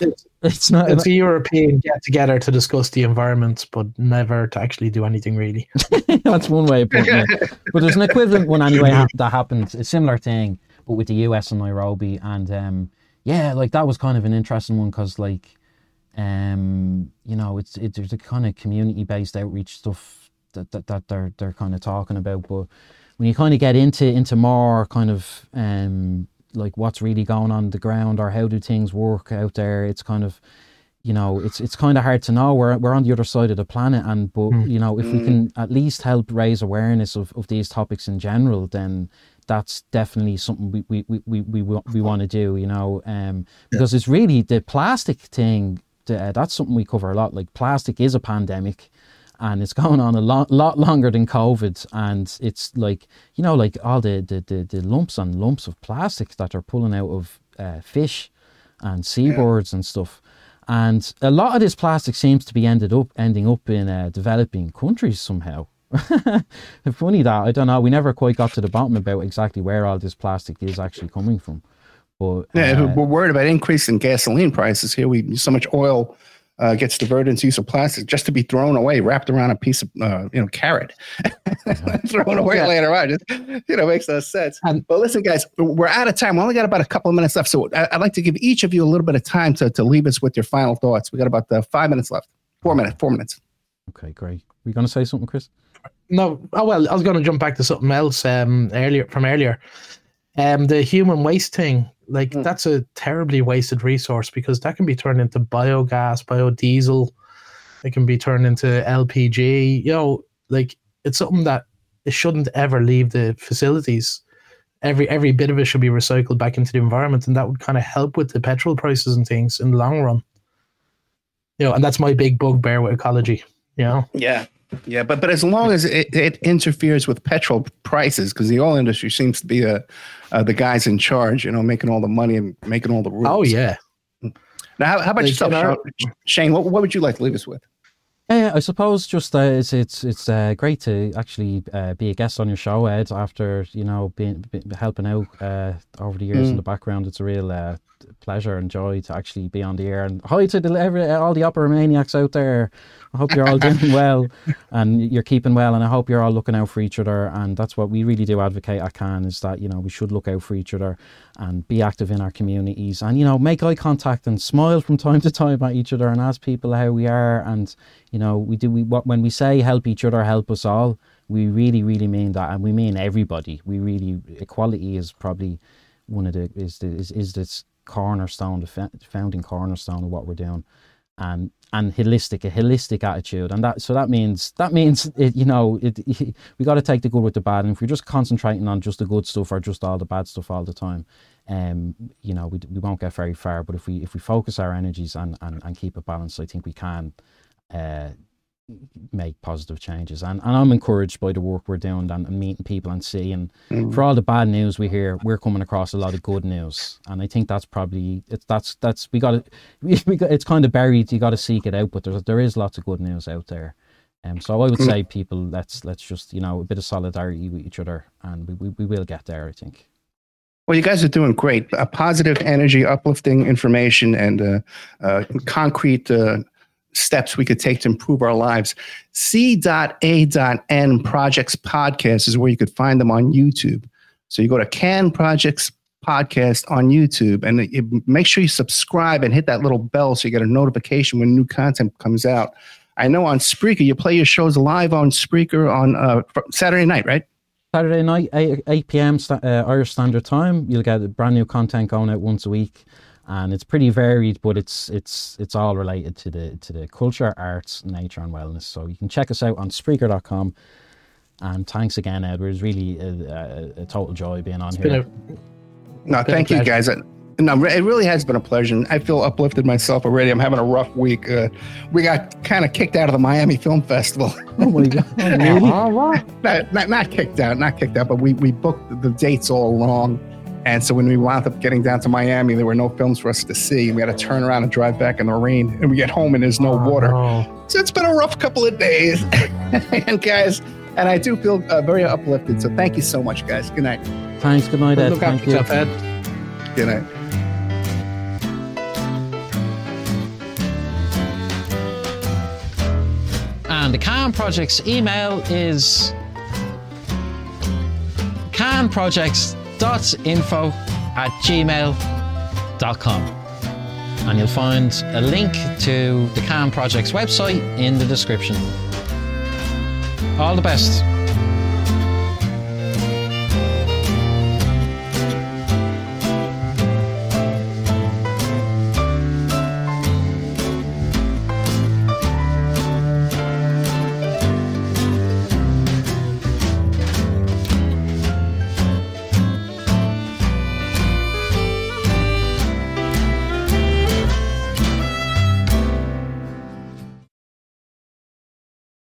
It's- 0.00 0.24
It's 0.40 0.70
not. 0.70 0.88
It's 0.88 1.04
a 1.04 1.10
European 1.10 1.80
get 1.80 2.00
together 2.04 2.38
to 2.38 2.50
discuss 2.52 2.90
the 2.90 3.02
environment, 3.02 3.66
but 3.72 3.86
never 3.98 4.46
to 4.46 4.60
actually 4.60 4.88
do 4.88 5.04
anything 5.04 5.34
really. 5.34 5.68
that's 6.24 6.48
one 6.48 6.66
way 6.66 6.82
of 6.82 6.90
putting 6.90 7.12
it. 7.12 7.52
But 7.72 7.80
there's 7.80 7.96
an 7.96 8.02
equivalent 8.02 8.46
one 8.46 8.62
anyway 8.62 8.92
that 9.14 9.32
happened. 9.32 9.74
A 9.74 9.82
similar 9.82 10.16
thing, 10.16 10.60
but 10.86 10.92
with 10.92 11.08
the 11.08 11.26
US 11.26 11.50
and 11.50 11.58
Nairobi. 11.60 12.20
And 12.22 12.48
um, 12.52 12.90
yeah, 13.24 13.52
like 13.52 13.72
that 13.72 13.84
was 13.88 13.98
kind 13.98 14.16
of 14.16 14.24
an 14.24 14.32
interesting 14.32 14.78
one 14.78 14.90
because 14.90 15.18
like, 15.18 15.56
um, 16.16 17.10
you 17.24 17.34
know, 17.34 17.58
it's 17.58 17.76
it, 17.76 17.94
there's 17.94 18.12
a 18.12 18.18
kind 18.18 18.46
of 18.46 18.54
community 18.54 19.02
based 19.02 19.36
outreach 19.36 19.78
stuff 19.78 20.30
that, 20.52 20.70
that 20.70 20.86
that 20.86 21.08
they're 21.08 21.32
they're 21.38 21.52
kind 21.52 21.74
of 21.74 21.80
talking 21.80 22.16
about. 22.16 22.46
But 22.48 22.66
when 23.16 23.26
you 23.28 23.34
kind 23.34 23.54
of 23.54 23.58
get 23.60 23.74
into 23.74 24.06
into 24.06 24.36
more 24.36 24.86
kind 24.86 25.10
of 25.10 25.46
um 25.52 26.28
like 26.54 26.76
what's 26.76 27.02
really 27.02 27.24
going 27.24 27.50
on 27.50 27.70
the 27.70 27.78
ground 27.78 28.18
or 28.20 28.30
how 28.30 28.48
do 28.48 28.58
things 28.60 28.92
work 28.94 29.32
out 29.32 29.54
there, 29.54 29.84
it's 29.84 30.02
kind 30.02 30.24
of 30.24 30.40
you 31.02 31.12
know 31.12 31.38
it's 31.40 31.60
it's 31.60 31.76
kind 31.76 31.96
of 31.96 32.04
hard 32.04 32.22
to 32.24 32.32
know. 32.32 32.54
We're, 32.54 32.76
we're 32.76 32.94
on 32.94 33.02
the 33.04 33.12
other 33.12 33.24
side 33.24 33.50
of 33.50 33.56
the 33.56 33.64
planet 33.64 34.04
and 34.04 34.32
but 34.32 34.50
Mm. 34.50 34.68
you 34.68 34.78
know 34.78 34.98
if 34.98 35.06
we 35.12 35.20
can 35.24 35.50
at 35.56 35.70
least 35.70 36.02
help 36.02 36.30
raise 36.32 36.60
awareness 36.62 37.16
of, 37.16 37.32
of 37.36 37.46
these 37.46 37.68
topics 37.68 38.08
in 38.08 38.18
general 38.18 38.66
then 38.66 39.08
that's 39.46 39.82
definitely 39.92 40.36
something 40.36 40.70
we 40.72 40.84
we, 40.88 41.04
we, 41.08 41.22
we, 41.26 41.40
we, 41.42 41.62
wa- 41.62 41.82
we 41.94 42.00
want 42.00 42.20
to 42.22 42.26
do 42.26 42.56
you 42.56 42.66
know 42.66 43.00
um 43.06 43.46
because 43.70 43.94
it's 43.94 44.08
really 44.08 44.42
the 44.42 44.60
plastic 44.60 45.18
thing 45.20 45.80
the, 46.06 46.20
uh, 46.20 46.32
that's 46.32 46.54
something 46.54 46.74
we 46.74 46.84
cover 46.86 47.10
a 47.10 47.14
lot. 47.14 47.32
Like 47.34 47.52
plastic 47.54 48.00
is 48.00 48.14
a 48.14 48.20
pandemic 48.20 48.90
and 49.40 49.62
it's 49.62 49.72
going 49.84 50.00
on 50.00 50.14
a 50.14 50.20
lot, 50.20 50.50
lot 50.50 50.78
longer 50.78 51.10
than 51.10 51.26
COVID. 51.26 51.86
And 51.92 52.36
it's 52.40 52.76
like, 52.76 53.06
you 53.34 53.42
know, 53.42 53.54
like 53.54 53.76
all 53.82 54.00
the, 54.00 54.20
the, 54.20 54.40
the, 54.40 54.64
the 54.64 54.86
lumps 54.86 55.18
and 55.18 55.34
lumps 55.34 55.66
of 55.66 55.80
plastic 55.80 56.36
that 56.36 56.54
are 56.54 56.62
pulling 56.62 56.94
out 56.94 57.10
of 57.10 57.40
uh, 57.58 57.80
fish 57.80 58.30
and 58.80 59.04
seabirds 59.04 59.72
and 59.72 59.84
stuff. 59.84 60.20
And 60.68 61.12
a 61.22 61.30
lot 61.30 61.54
of 61.54 61.60
this 61.60 61.74
plastic 61.74 62.14
seems 62.14 62.44
to 62.44 62.54
be 62.54 62.66
ended 62.66 62.92
up 62.92 63.08
ending 63.16 63.48
up 63.48 63.68
in 63.70 63.88
uh, 63.88 64.10
developing 64.10 64.70
countries 64.70 65.20
somehow. 65.20 65.66
Funny 66.92 67.22
that 67.22 67.42
I 67.44 67.50
don't 67.50 67.66
know. 67.66 67.80
We 67.80 67.88
never 67.88 68.12
quite 68.12 68.36
got 68.36 68.52
to 68.52 68.60
the 68.60 68.68
bottom 68.68 68.94
about 68.94 69.20
exactly 69.20 69.62
where 69.62 69.86
all 69.86 69.98
this 69.98 70.14
plastic 70.14 70.62
is 70.62 70.78
actually 70.78 71.08
coming 71.08 71.38
from. 71.38 71.62
But 72.18 72.46
Yeah, 72.52 72.82
uh, 72.82 72.94
we're 72.94 73.04
worried 73.04 73.30
about 73.30 73.46
increase 73.46 73.88
in 73.88 73.96
gasoline 73.96 74.50
prices 74.50 74.92
here. 74.92 75.08
We 75.08 75.36
so 75.36 75.50
much 75.50 75.66
oil 75.72 76.16
uh, 76.58 76.74
gets 76.74 76.98
diverted 76.98 77.30
into 77.30 77.46
use 77.46 77.56
of 77.58 77.66
plastic 77.66 78.06
just 78.06 78.26
to 78.26 78.32
be 78.32 78.42
thrown 78.42 78.76
away, 78.76 79.00
wrapped 79.00 79.30
around 79.30 79.50
a 79.50 79.56
piece 79.56 79.82
of 79.82 79.90
uh, 80.02 80.28
you 80.32 80.40
know 80.40 80.46
carrot, 80.48 80.92
thrown 82.06 82.38
away 82.38 82.56
Yeah. 82.56 82.66
later 82.66 82.94
on. 82.94 83.08
Just, 83.10 83.24
you 83.68 83.76
know, 83.76 83.86
makes 83.86 84.08
no 84.08 84.20
sense. 84.20 84.58
And- 84.64 84.86
but 84.86 84.98
listen, 85.00 85.22
guys, 85.22 85.46
we're 85.58 85.86
out 85.88 86.08
of 86.08 86.16
time. 86.16 86.36
We 86.36 86.42
only 86.42 86.54
got 86.54 86.64
about 86.64 86.80
a 86.80 86.84
couple 86.84 87.08
of 87.10 87.14
minutes 87.14 87.36
left, 87.36 87.48
so 87.48 87.68
I- 87.74 87.88
I'd 87.92 88.00
like 88.00 88.12
to 88.14 88.22
give 88.22 88.36
each 88.38 88.64
of 88.64 88.72
you 88.74 88.84
a 88.84 88.88
little 88.88 89.04
bit 89.04 89.14
of 89.14 89.22
time 89.24 89.54
to 89.54 89.70
to 89.70 89.84
leave 89.84 90.06
us 90.06 90.20
with 90.22 90.36
your 90.36 90.44
final 90.44 90.74
thoughts. 90.74 91.12
We 91.12 91.18
got 91.18 91.26
about 91.26 91.50
uh, 91.52 91.62
five 91.62 91.90
minutes 91.90 92.10
left. 92.10 92.28
Four 92.62 92.74
minutes. 92.74 92.96
Four 92.98 93.10
minutes. 93.10 93.40
okay, 93.90 94.10
great. 94.12 94.40
Were 94.64 94.70
you 94.70 94.74
going 94.74 94.86
to 94.86 94.92
say 94.92 95.04
something, 95.04 95.26
Chris? 95.26 95.48
No, 96.10 96.40
oh 96.54 96.64
well, 96.64 96.88
I 96.88 96.92
was 96.92 97.02
going 97.02 97.16
to 97.16 97.22
jump 97.22 97.38
back 97.38 97.54
to 97.56 97.64
something 97.64 97.90
else 97.92 98.24
um, 98.24 98.70
earlier 98.72 99.06
from 99.06 99.24
earlier. 99.24 99.60
Um, 100.36 100.66
the 100.66 100.82
human 100.82 101.22
waste 101.22 101.54
thing, 101.54 101.88
like 102.08 102.30
Mm. 102.30 102.42
that's 102.42 102.66
a 102.66 102.82
terribly 102.94 103.42
wasted 103.42 103.82
resource 103.84 104.30
because 104.30 104.60
that 104.60 104.76
can 104.76 104.86
be 104.86 104.96
turned 104.96 105.20
into 105.20 105.40
biogas, 105.40 106.24
biodiesel. 106.24 107.10
It 107.84 107.92
can 107.92 108.06
be 108.06 108.18
turned 108.18 108.46
into 108.46 108.66
LPG. 108.86 109.84
You 109.84 109.92
know, 109.92 110.24
like 110.48 110.76
it's 111.04 111.18
something 111.18 111.44
that 111.44 111.64
it 112.04 112.12
shouldn't 112.12 112.48
ever 112.54 112.82
leave 112.82 113.10
the 113.10 113.34
facilities. 113.38 114.20
Every 114.82 115.08
every 115.08 115.32
bit 115.32 115.50
of 115.50 115.58
it 115.58 115.64
should 115.66 115.80
be 115.80 115.88
recycled 115.88 116.38
back 116.38 116.56
into 116.56 116.72
the 116.72 116.78
environment, 116.78 117.26
and 117.26 117.36
that 117.36 117.48
would 117.48 117.60
kind 117.60 117.76
of 117.76 117.84
help 117.84 118.16
with 118.16 118.32
the 118.32 118.40
petrol 118.40 118.76
prices 118.76 119.16
and 119.16 119.26
things 119.26 119.60
in 119.60 119.72
the 119.72 119.76
long 119.76 120.00
run. 120.00 120.22
You 121.58 121.66
know, 121.66 121.72
and 121.72 121.82
that's 121.82 121.98
my 121.98 122.14
big 122.14 122.38
bugbear 122.38 122.80
with 122.80 122.92
ecology. 122.92 123.44
You 123.76 123.84
know. 123.84 124.08
Yeah. 124.12 124.46
Yeah, 124.84 125.02
but 125.02 125.20
but 125.20 125.30
as 125.30 125.42
long 125.42 125.72
as 125.72 125.84
it, 125.84 126.14
it 126.14 126.36
interferes 126.38 127.06
with 127.08 127.22
petrol 127.24 127.66
prices, 127.84 128.32
because 128.32 128.48
the 128.48 128.60
oil 128.60 128.76
industry 128.76 129.10
seems 129.10 129.40
to 129.40 129.46
be 129.46 129.64
uh, 129.64 129.78
uh, 130.32 130.42
the 130.42 130.52
guys 130.52 130.86
in 130.86 130.98
charge, 130.98 131.44
you 131.44 131.50
know, 131.50 131.62
making 131.62 131.88
all 131.90 132.00
the 132.02 132.08
money 132.08 132.36
and 132.36 132.54
making 132.66 132.92
all 132.92 133.02
the 133.02 133.10
rules. 133.10 133.26
Oh 133.28 133.42
yeah. 133.42 133.76
Now, 134.22 134.86
how, 134.86 134.98
how 135.00 135.10
about 135.12 135.26
yourself, 135.26 135.52
our- 135.54 135.78
Shane? 136.26 136.52
What, 136.52 136.64
what 136.64 136.82
would 136.82 136.94
you 136.94 137.00
like 137.00 137.16
to 137.16 137.22
leave 137.24 137.34
us 137.34 137.46
with? 137.46 137.62
Yeah, 138.30 138.52
I 138.54 138.58
suppose 138.60 139.06
just 139.06 139.34
uh, 139.34 139.38
it's 139.38 139.72
it's 139.72 140.04
it's 140.04 140.28
uh, 140.28 140.52
great 140.54 140.80
to 140.82 141.12
actually 141.16 141.64
uh, 141.72 141.94
be 141.94 142.10
a 142.10 142.14
guest 142.14 142.38
on 142.38 142.46
your 142.46 142.58
show, 142.58 142.84
Ed. 142.84 143.10
After 143.10 143.66
you 143.72 143.84
know 143.84 144.12
being, 144.16 144.44
be 144.50 144.60
helping 144.78 145.06
out 145.06 145.26
uh, 145.40 145.72
over 145.98 146.18
the 146.18 146.26
years 146.26 146.48
in 146.50 146.54
Mm. 146.54 146.56
the 146.56 146.62
background, 146.62 147.06
it's 147.06 147.20
a 147.20 147.24
real 147.24 147.50
uh, 147.50 147.78
pleasure 148.28 148.58
and 148.58 148.70
joy 148.70 149.00
to 149.00 149.16
actually 149.16 149.48
be 149.48 149.62
on 149.62 149.76
the 149.76 149.86
air. 149.86 150.04
And 150.04 150.20
hi 150.22 150.44
to 150.44 150.60
the, 150.60 150.74
every, 150.74 151.02
all 151.10 151.32
the 151.32 151.40
Oppermaniacs 151.40 152.14
out 152.14 152.32
there. 152.32 152.70
I 153.14 153.16
hope 153.16 153.34
you're 153.34 153.48
all 153.48 153.56
doing 153.56 153.90
well 153.90 154.26
and 154.70 155.10
you're 155.10 155.22
keeping 155.22 155.54
well, 155.54 155.74
and 155.74 155.82
I 155.82 155.86
hope 155.86 156.10
you're 156.10 156.20
all 156.22 156.30
looking 156.30 156.54
out 156.54 156.68
for 156.68 156.82
each 156.82 156.98
other. 156.98 157.28
And 157.28 157.56
that's 157.56 157.74
what 157.78 157.88
we 157.88 158.04
really 158.04 158.26
do 158.26 158.42
advocate 158.42 158.82
at 158.82 158.92
CAN 158.92 159.24
is 159.24 159.40
that 159.40 159.60
you 159.62 159.68
know 159.70 159.80
we 159.80 159.88
should 159.88 160.12
look 160.12 160.28
out 160.28 160.42
for 160.42 160.54
each 160.54 160.74
other 160.74 160.98
and 161.38 161.66
be 161.68 161.80
active 161.80 162.10
in 162.10 162.20
our 162.20 162.30
communities, 162.30 163.00
and 163.00 163.18
you 163.18 163.24
know 163.24 163.38
make 163.38 163.62
eye 163.62 163.74
contact 163.74 164.26
and 164.26 164.42
smile 164.42 164.82
from 164.82 164.98
time 164.98 165.22
to 165.22 165.30
time 165.30 165.62
at 165.62 165.74
each 165.74 165.94
other 165.94 166.08
and 166.08 166.20
ask 166.20 166.42
people 166.42 166.74
how 166.74 166.90
we 166.90 167.06
are 167.06 167.40
and 167.46 167.76
you 168.10 168.18
know 168.18 168.36
we 168.36 168.56
do 168.56 168.70
we 168.70 168.82
what 168.82 169.06
when 169.06 169.22
we 169.22 169.30
say 169.30 169.62
help 169.62 169.86
each 169.86 170.04
other 170.04 170.22
help 170.24 170.50
us 170.50 170.66
all 170.66 170.98
we 171.28 171.46
really 171.46 171.82
really 171.82 172.08
mean 172.08 172.32
that 172.32 172.50
and 172.50 172.62
we 172.62 172.72
mean 172.72 172.96
everybody 172.96 173.60
we 173.64 173.78
really 173.78 174.20
equality 174.40 174.96
is 174.96 175.12
probably 175.12 175.58
one 176.08 176.26
of 176.26 176.32
the 176.32 176.50
is 176.56 176.78
the 176.78 176.88
is, 176.88 177.10
is 177.12 177.32
this 177.32 177.64
cornerstone 177.88 178.60
the 178.60 178.90
founding 179.08 179.42
cornerstone 179.42 180.04
of 180.04 180.10
what 180.10 180.26
we're 180.26 180.34
doing 180.34 180.64
and 181.18 181.50
and 181.72 181.94
holistic 181.94 182.44
a 182.44 182.50
holistic 182.50 183.04
attitude. 183.04 183.52
And 183.52 183.62
that 183.62 183.82
so 183.82 183.92
that 183.94 184.08
means 184.08 184.52
that 184.52 184.72
means 184.72 185.10
it, 185.16 185.36
you 185.36 185.44
know 185.44 185.78
it, 185.82 185.98
we 186.58 186.64
got 186.64 186.74
to 186.74 186.82
take 186.82 187.02
the 187.02 187.08
good 187.08 187.22
with 187.22 187.34
the 187.34 187.40
bad. 187.40 187.64
And 187.64 187.72
if 187.72 187.80
we're 187.80 187.88
just 187.88 188.06
concentrating 188.06 188.68
on 188.68 188.80
just 188.80 189.00
the 189.00 189.06
good 189.06 189.26
stuff 189.26 189.52
or 189.52 189.60
just 189.60 189.84
all 189.84 189.98
the 189.98 190.06
bad 190.06 190.28
stuff 190.28 190.50
all 190.50 190.64
the 190.64 190.72
time 190.72 191.04
um 191.48 191.94
you 192.20 192.34
know 192.34 192.46
we, 192.46 192.58
we 192.70 192.78
won't 192.78 193.00
get 193.00 193.12
very 193.12 193.34
far. 193.34 193.62
But 193.62 193.74
if 193.74 193.86
we 193.86 194.02
if 194.02 194.14
we 194.14 194.20
focus 194.20 194.58
our 194.58 194.72
energies 194.72 195.14
and 195.16 195.36
and, 195.42 195.62
and 195.64 195.76
keep 195.76 195.96
it 195.96 196.06
balanced 196.06 196.40
i 196.40 196.46
think 196.46 196.64
we 196.64 196.72
can 196.72 197.12
uh 197.72 198.10
make 199.12 199.40
positive 199.40 199.80
changes 199.80 200.22
and, 200.22 200.40
and 200.44 200.54
i'm 200.56 200.72
encouraged 200.72 201.18
by 201.20 201.32
the 201.32 201.40
work 201.40 201.62
we're 201.66 201.78
doing 201.78 202.10
and, 202.10 202.26
and 202.26 202.38
meeting 202.38 202.64
people 202.64 202.92
and 202.92 203.02
seeing 203.04 203.50
Mm. 203.70 203.94
for 203.94 204.02
all 204.02 204.14
the 204.14 204.22
bad 204.22 204.48
news 204.48 204.78
we 204.78 204.88
hear 204.88 205.18
we're 205.24 205.38
coming 205.38 205.62
across 205.62 205.92
a 205.94 205.98
lot 205.98 206.12
of 206.14 206.22
good 206.22 206.44
news 206.44 206.98
and 207.08 207.22
i 207.22 207.26
think 207.26 207.48
that's 207.48 207.64
probably 207.64 208.22
it's 208.28 208.44
that's 208.44 208.74
that's 208.76 209.08
we 209.12 209.20
got 209.20 209.46
we, 209.82 209.98
we 210.06 210.16
got, 210.16 210.30
it's 210.30 210.44
kind 210.44 210.64
of 210.64 210.72
buried 210.72 211.10
you 211.12 211.18
got 211.18 211.30
to 211.30 211.36
seek 211.36 211.64
it 211.66 211.74
out 211.74 211.90
but 211.90 212.04
there's 212.04 212.22
there 212.24 212.40
is 212.40 212.56
lots 212.56 212.76
of 212.78 212.84
good 212.84 213.00
news 213.00 213.26
out 213.28 213.46
there 213.46 213.74
um, 214.24 214.40
so 214.40 214.54
I 214.54 214.68
would 214.68 214.78
Mm. 214.78 214.86
say 214.86 215.02
people 215.02 215.38
let's 215.46 215.84
let's 215.84 216.02
just 216.02 216.34
you 216.34 216.40
know 216.40 216.60
a 216.60 216.64
bit 216.64 216.76
of 216.78 216.84
solidarity 216.84 217.48
with 217.48 217.62
each 217.66 217.78
other 217.78 218.04
and 218.22 218.46
we, 218.48 218.54
we, 218.54 218.68
we 218.70 218.86
will 218.86 219.04
get 219.04 219.24
there 219.24 219.48
I 219.48 219.52
think 219.52 219.86
Well, 220.66 220.76
you 220.76 220.82
guys 220.82 221.02
are 221.04 221.08
doing 221.08 221.32
great. 221.34 221.66
A 221.72 221.86
positive 221.86 222.36
energy, 222.42 222.84
uplifting 222.84 223.46
information, 223.46 224.14
and 224.14 224.42
uh, 224.42 224.60
uh, 225.00 225.24
concrete 225.46 226.10
uh, 226.10 226.38
steps 226.92 227.36
we 227.36 227.44
could 227.44 227.60
take 227.60 227.80
to 227.80 227.88
improve 227.88 228.22
our 228.22 228.34
lives. 228.34 228.74
C.A.N. 229.12 231.02
Projects 231.02 231.56
Podcast 231.56 232.28
is 232.28 232.38
where 232.38 232.50
you 232.50 232.56
could 232.56 232.74
find 232.74 233.00
them 233.00 233.10
on 233.10 233.32
YouTube. 233.32 233.84
So 234.28 234.42
you 234.42 234.48
go 234.48 234.58
to 234.58 234.66
Can 234.66 235.10
Projects 235.10 235.72
Podcast 236.06 236.70
on 236.70 236.88
YouTube 236.88 237.44
and 237.44 237.60
it, 237.60 237.84
make 238.06 238.26
sure 238.26 238.42
you 238.42 238.48
subscribe 238.48 239.24
and 239.24 239.34
hit 239.34 239.46
that 239.46 239.62
little 239.62 239.78
bell 239.78 240.14
so 240.14 240.28
you 240.28 240.32
get 240.32 240.42
a 240.42 240.46
notification 240.46 241.18
when 241.18 241.34
new 241.34 241.44
content 241.44 241.96
comes 241.98 242.24
out. 242.24 242.54
I 242.96 243.08
know 243.08 243.26
on 243.26 243.38
Spreaker, 243.38 243.80
you 243.80 243.94
play 243.94 244.14
your 244.14 244.24
shows 244.24 244.56
live 244.56 244.92
on 244.92 245.10
Spreaker 245.10 245.72
on 245.72 245.94
uh, 245.96 246.22
Saturday 246.50 246.84
night, 246.84 247.06
right? 247.06 247.24
Saturday 247.74 248.02
night, 248.02 248.28
8, 248.32 248.60
8 248.66 248.88
p.m. 248.88 249.18
Sta- 249.18 249.40
uh, 249.42 249.64
Irish 249.66 249.92
Standard 249.92 250.24
Time. 250.24 250.66
You'll 250.68 250.82
get 250.82 251.16
brand 251.16 251.34
new 251.34 251.44
content 251.44 251.90
going 251.90 252.10
out 252.10 252.20
once 252.20 252.46
a 252.46 252.50
week, 252.50 252.84
and 253.28 253.52
it's 253.52 253.62
pretty 253.62 253.90
varied, 253.90 254.40
but 254.40 254.56
it's 254.56 254.88
it's 254.88 255.36
it's 255.38 255.54
all 255.54 255.76
related 255.76 256.16
to 256.16 256.30
the 256.30 256.56
to 256.56 256.72
the 256.72 256.88
culture, 256.88 257.34
arts, 257.36 257.84
nature, 257.84 258.22
and 258.22 258.32
wellness. 258.32 258.62
So 258.62 258.86
you 258.86 258.96
can 258.96 259.08
check 259.08 259.30
us 259.30 259.42
out 259.42 259.58
on 259.58 259.68
Spreaker.com. 259.68 260.54
And 261.40 261.66
thanks 261.66 261.98
again, 261.98 262.24
Edward. 262.24 262.48
It's 262.48 262.62
really 262.62 262.98
a, 262.98 263.08
a, 263.76 263.82
a 263.82 263.86
total 263.86 264.12
joy 264.12 264.42
being 264.42 264.60
on 264.60 264.68
It's 264.68 264.78
here. 264.78 265.02
a 265.02 266.08
No, 266.08 266.24
Been 266.24 266.34
thank 266.34 266.50
you, 266.50 266.64
guys. 266.64 266.88
No, 267.40 267.52
it 267.64 267.84
really 267.84 268.04
has 268.04 268.24
been 268.24 268.34
a 268.34 268.40
pleasure. 268.40 268.82
I 268.90 268.98
feel 268.98 269.22
uplifted 269.22 269.64
myself 269.64 270.04
already. 270.04 270.30
I'm 270.30 270.40
having 270.40 270.58
a 270.58 270.64
rough 270.64 270.92
week. 270.96 271.30
Uh, 271.30 271.48
we 271.92 272.02
got 272.02 272.42
kind 272.42 272.64
of 272.64 272.72
kicked 272.72 272.96
out 272.96 273.08
of 273.08 273.12
the 273.12 273.18
Miami 273.20 273.56
Film 273.56 273.82
Festival. 273.82 274.34
Oh 274.60 274.70
my 274.70 274.86
god! 274.88 275.06
Really? 275.18 275.60
not, 275.60 276.72
not, 276.72 276.88
not 276.88 277.10
kicked 277.12 277.38
out, 277.38 277.58
not 277.58 277.78
kicked 277.78 277.96
out, 277.96 278.08
but 278.08 278.16
we, 278.16 278.32
we 278.34 278.50
booked 278.50 279.02
the 279.02 279.10
dates 279.10 279.50
all 279.50 279.78
wrong. 279.78 280.18
And 280.64 280.84
so 280.84 280.92
when 280.94 281.06
we 281.08 281.16
wound 281.16 281.46
up 281.46 281.58
getting 281.60 281.82
down 281.82 282.00
to 282.00 282.08
Miami, 282.08 282.54
there 282.54 282.66
were 282.66 282.74
no 282.74 282.88
films 282.90 283.18
for 283.18 283.28
us 283.30 283.42
to 283.44 283.54
see. 283.54 283.90
We 283.92 284.02
had 284.02 284.06
to 284.06 284.24
turn 284.24 284.42
around 284.42 284.64
and 284.64 284.72
drive 284.72 284.98
back 284.98 285.18
in 285.20 285.26
the 285.26 285.34
rain. 285.34 285.78
And 285.80 285.90
we 285.90 285.96
get 285.96 286.10
home 286.10 286.34
and 286.34 286.42
there's 286.42 286.60
no 286.60 286.72
Oh, 286.72 286.90
water. 286.90 287.08
no. 287.08 287.64
So 287.68 287.78
it's 287.78 287.90
been 287.90 288.04
a 288.04 288.14
rough 288.14 288.38
couple 288.38 288.66
of 288.66 288.78
days. 288.78 289.22
and 289.72 290.20
guys, 290.20 290.60
and 290.96 291.08
I 291.08 291.16
do 291.18 291.36
feel 291.36 291.62
uh, 291.70 291.80
very 291.82 292.04
uplifted. 292.04 292.60
So 292.60 292.74
thank 292.76 292.96
you 292.96 293.02
so 293.02 293.22
much, 293.22 293.46
guys. 293.46 293.70
Good 293.70 293.84
night. 293.84 294.04
Thanks. 294.40 294.68
Good 294.68 294.80
night, 294.80 294.98
Ed. 294.98 295.10
Look 295.10 295.20
Thank 295.20 295.40
after 295.40 295.50
you. 295.50 295.56
yourself, 295.56 295.70
Ed. 295.88 296.74
Good 296.76 296.88
night. 296.88 297.04
And 303.70 303.92
the 303.94 303.98
Can 303.98 304.32
Project's 304.32 304.86
email 304.86 305.40
is 305.50 306.12
canprojects.info 309.78 310.72
at 311.16 311.30
gmail.com. 311.42 313.22
And 314.28 314.38
you'll 314.38 314.46
find 314.46 314.92
a 315.06 315.20
link 315.20 315.52
to 315.80 316.28
the 316.34 316.40
CAN 316.42 316.70
Project's 316.70 317.12
website 317.12 317.60
in 317.78 317.98
the 317.98 318.04
description. 318.04 318.56
All 320.38 320.54
the 320.54 320.62
best. 320.62 321.02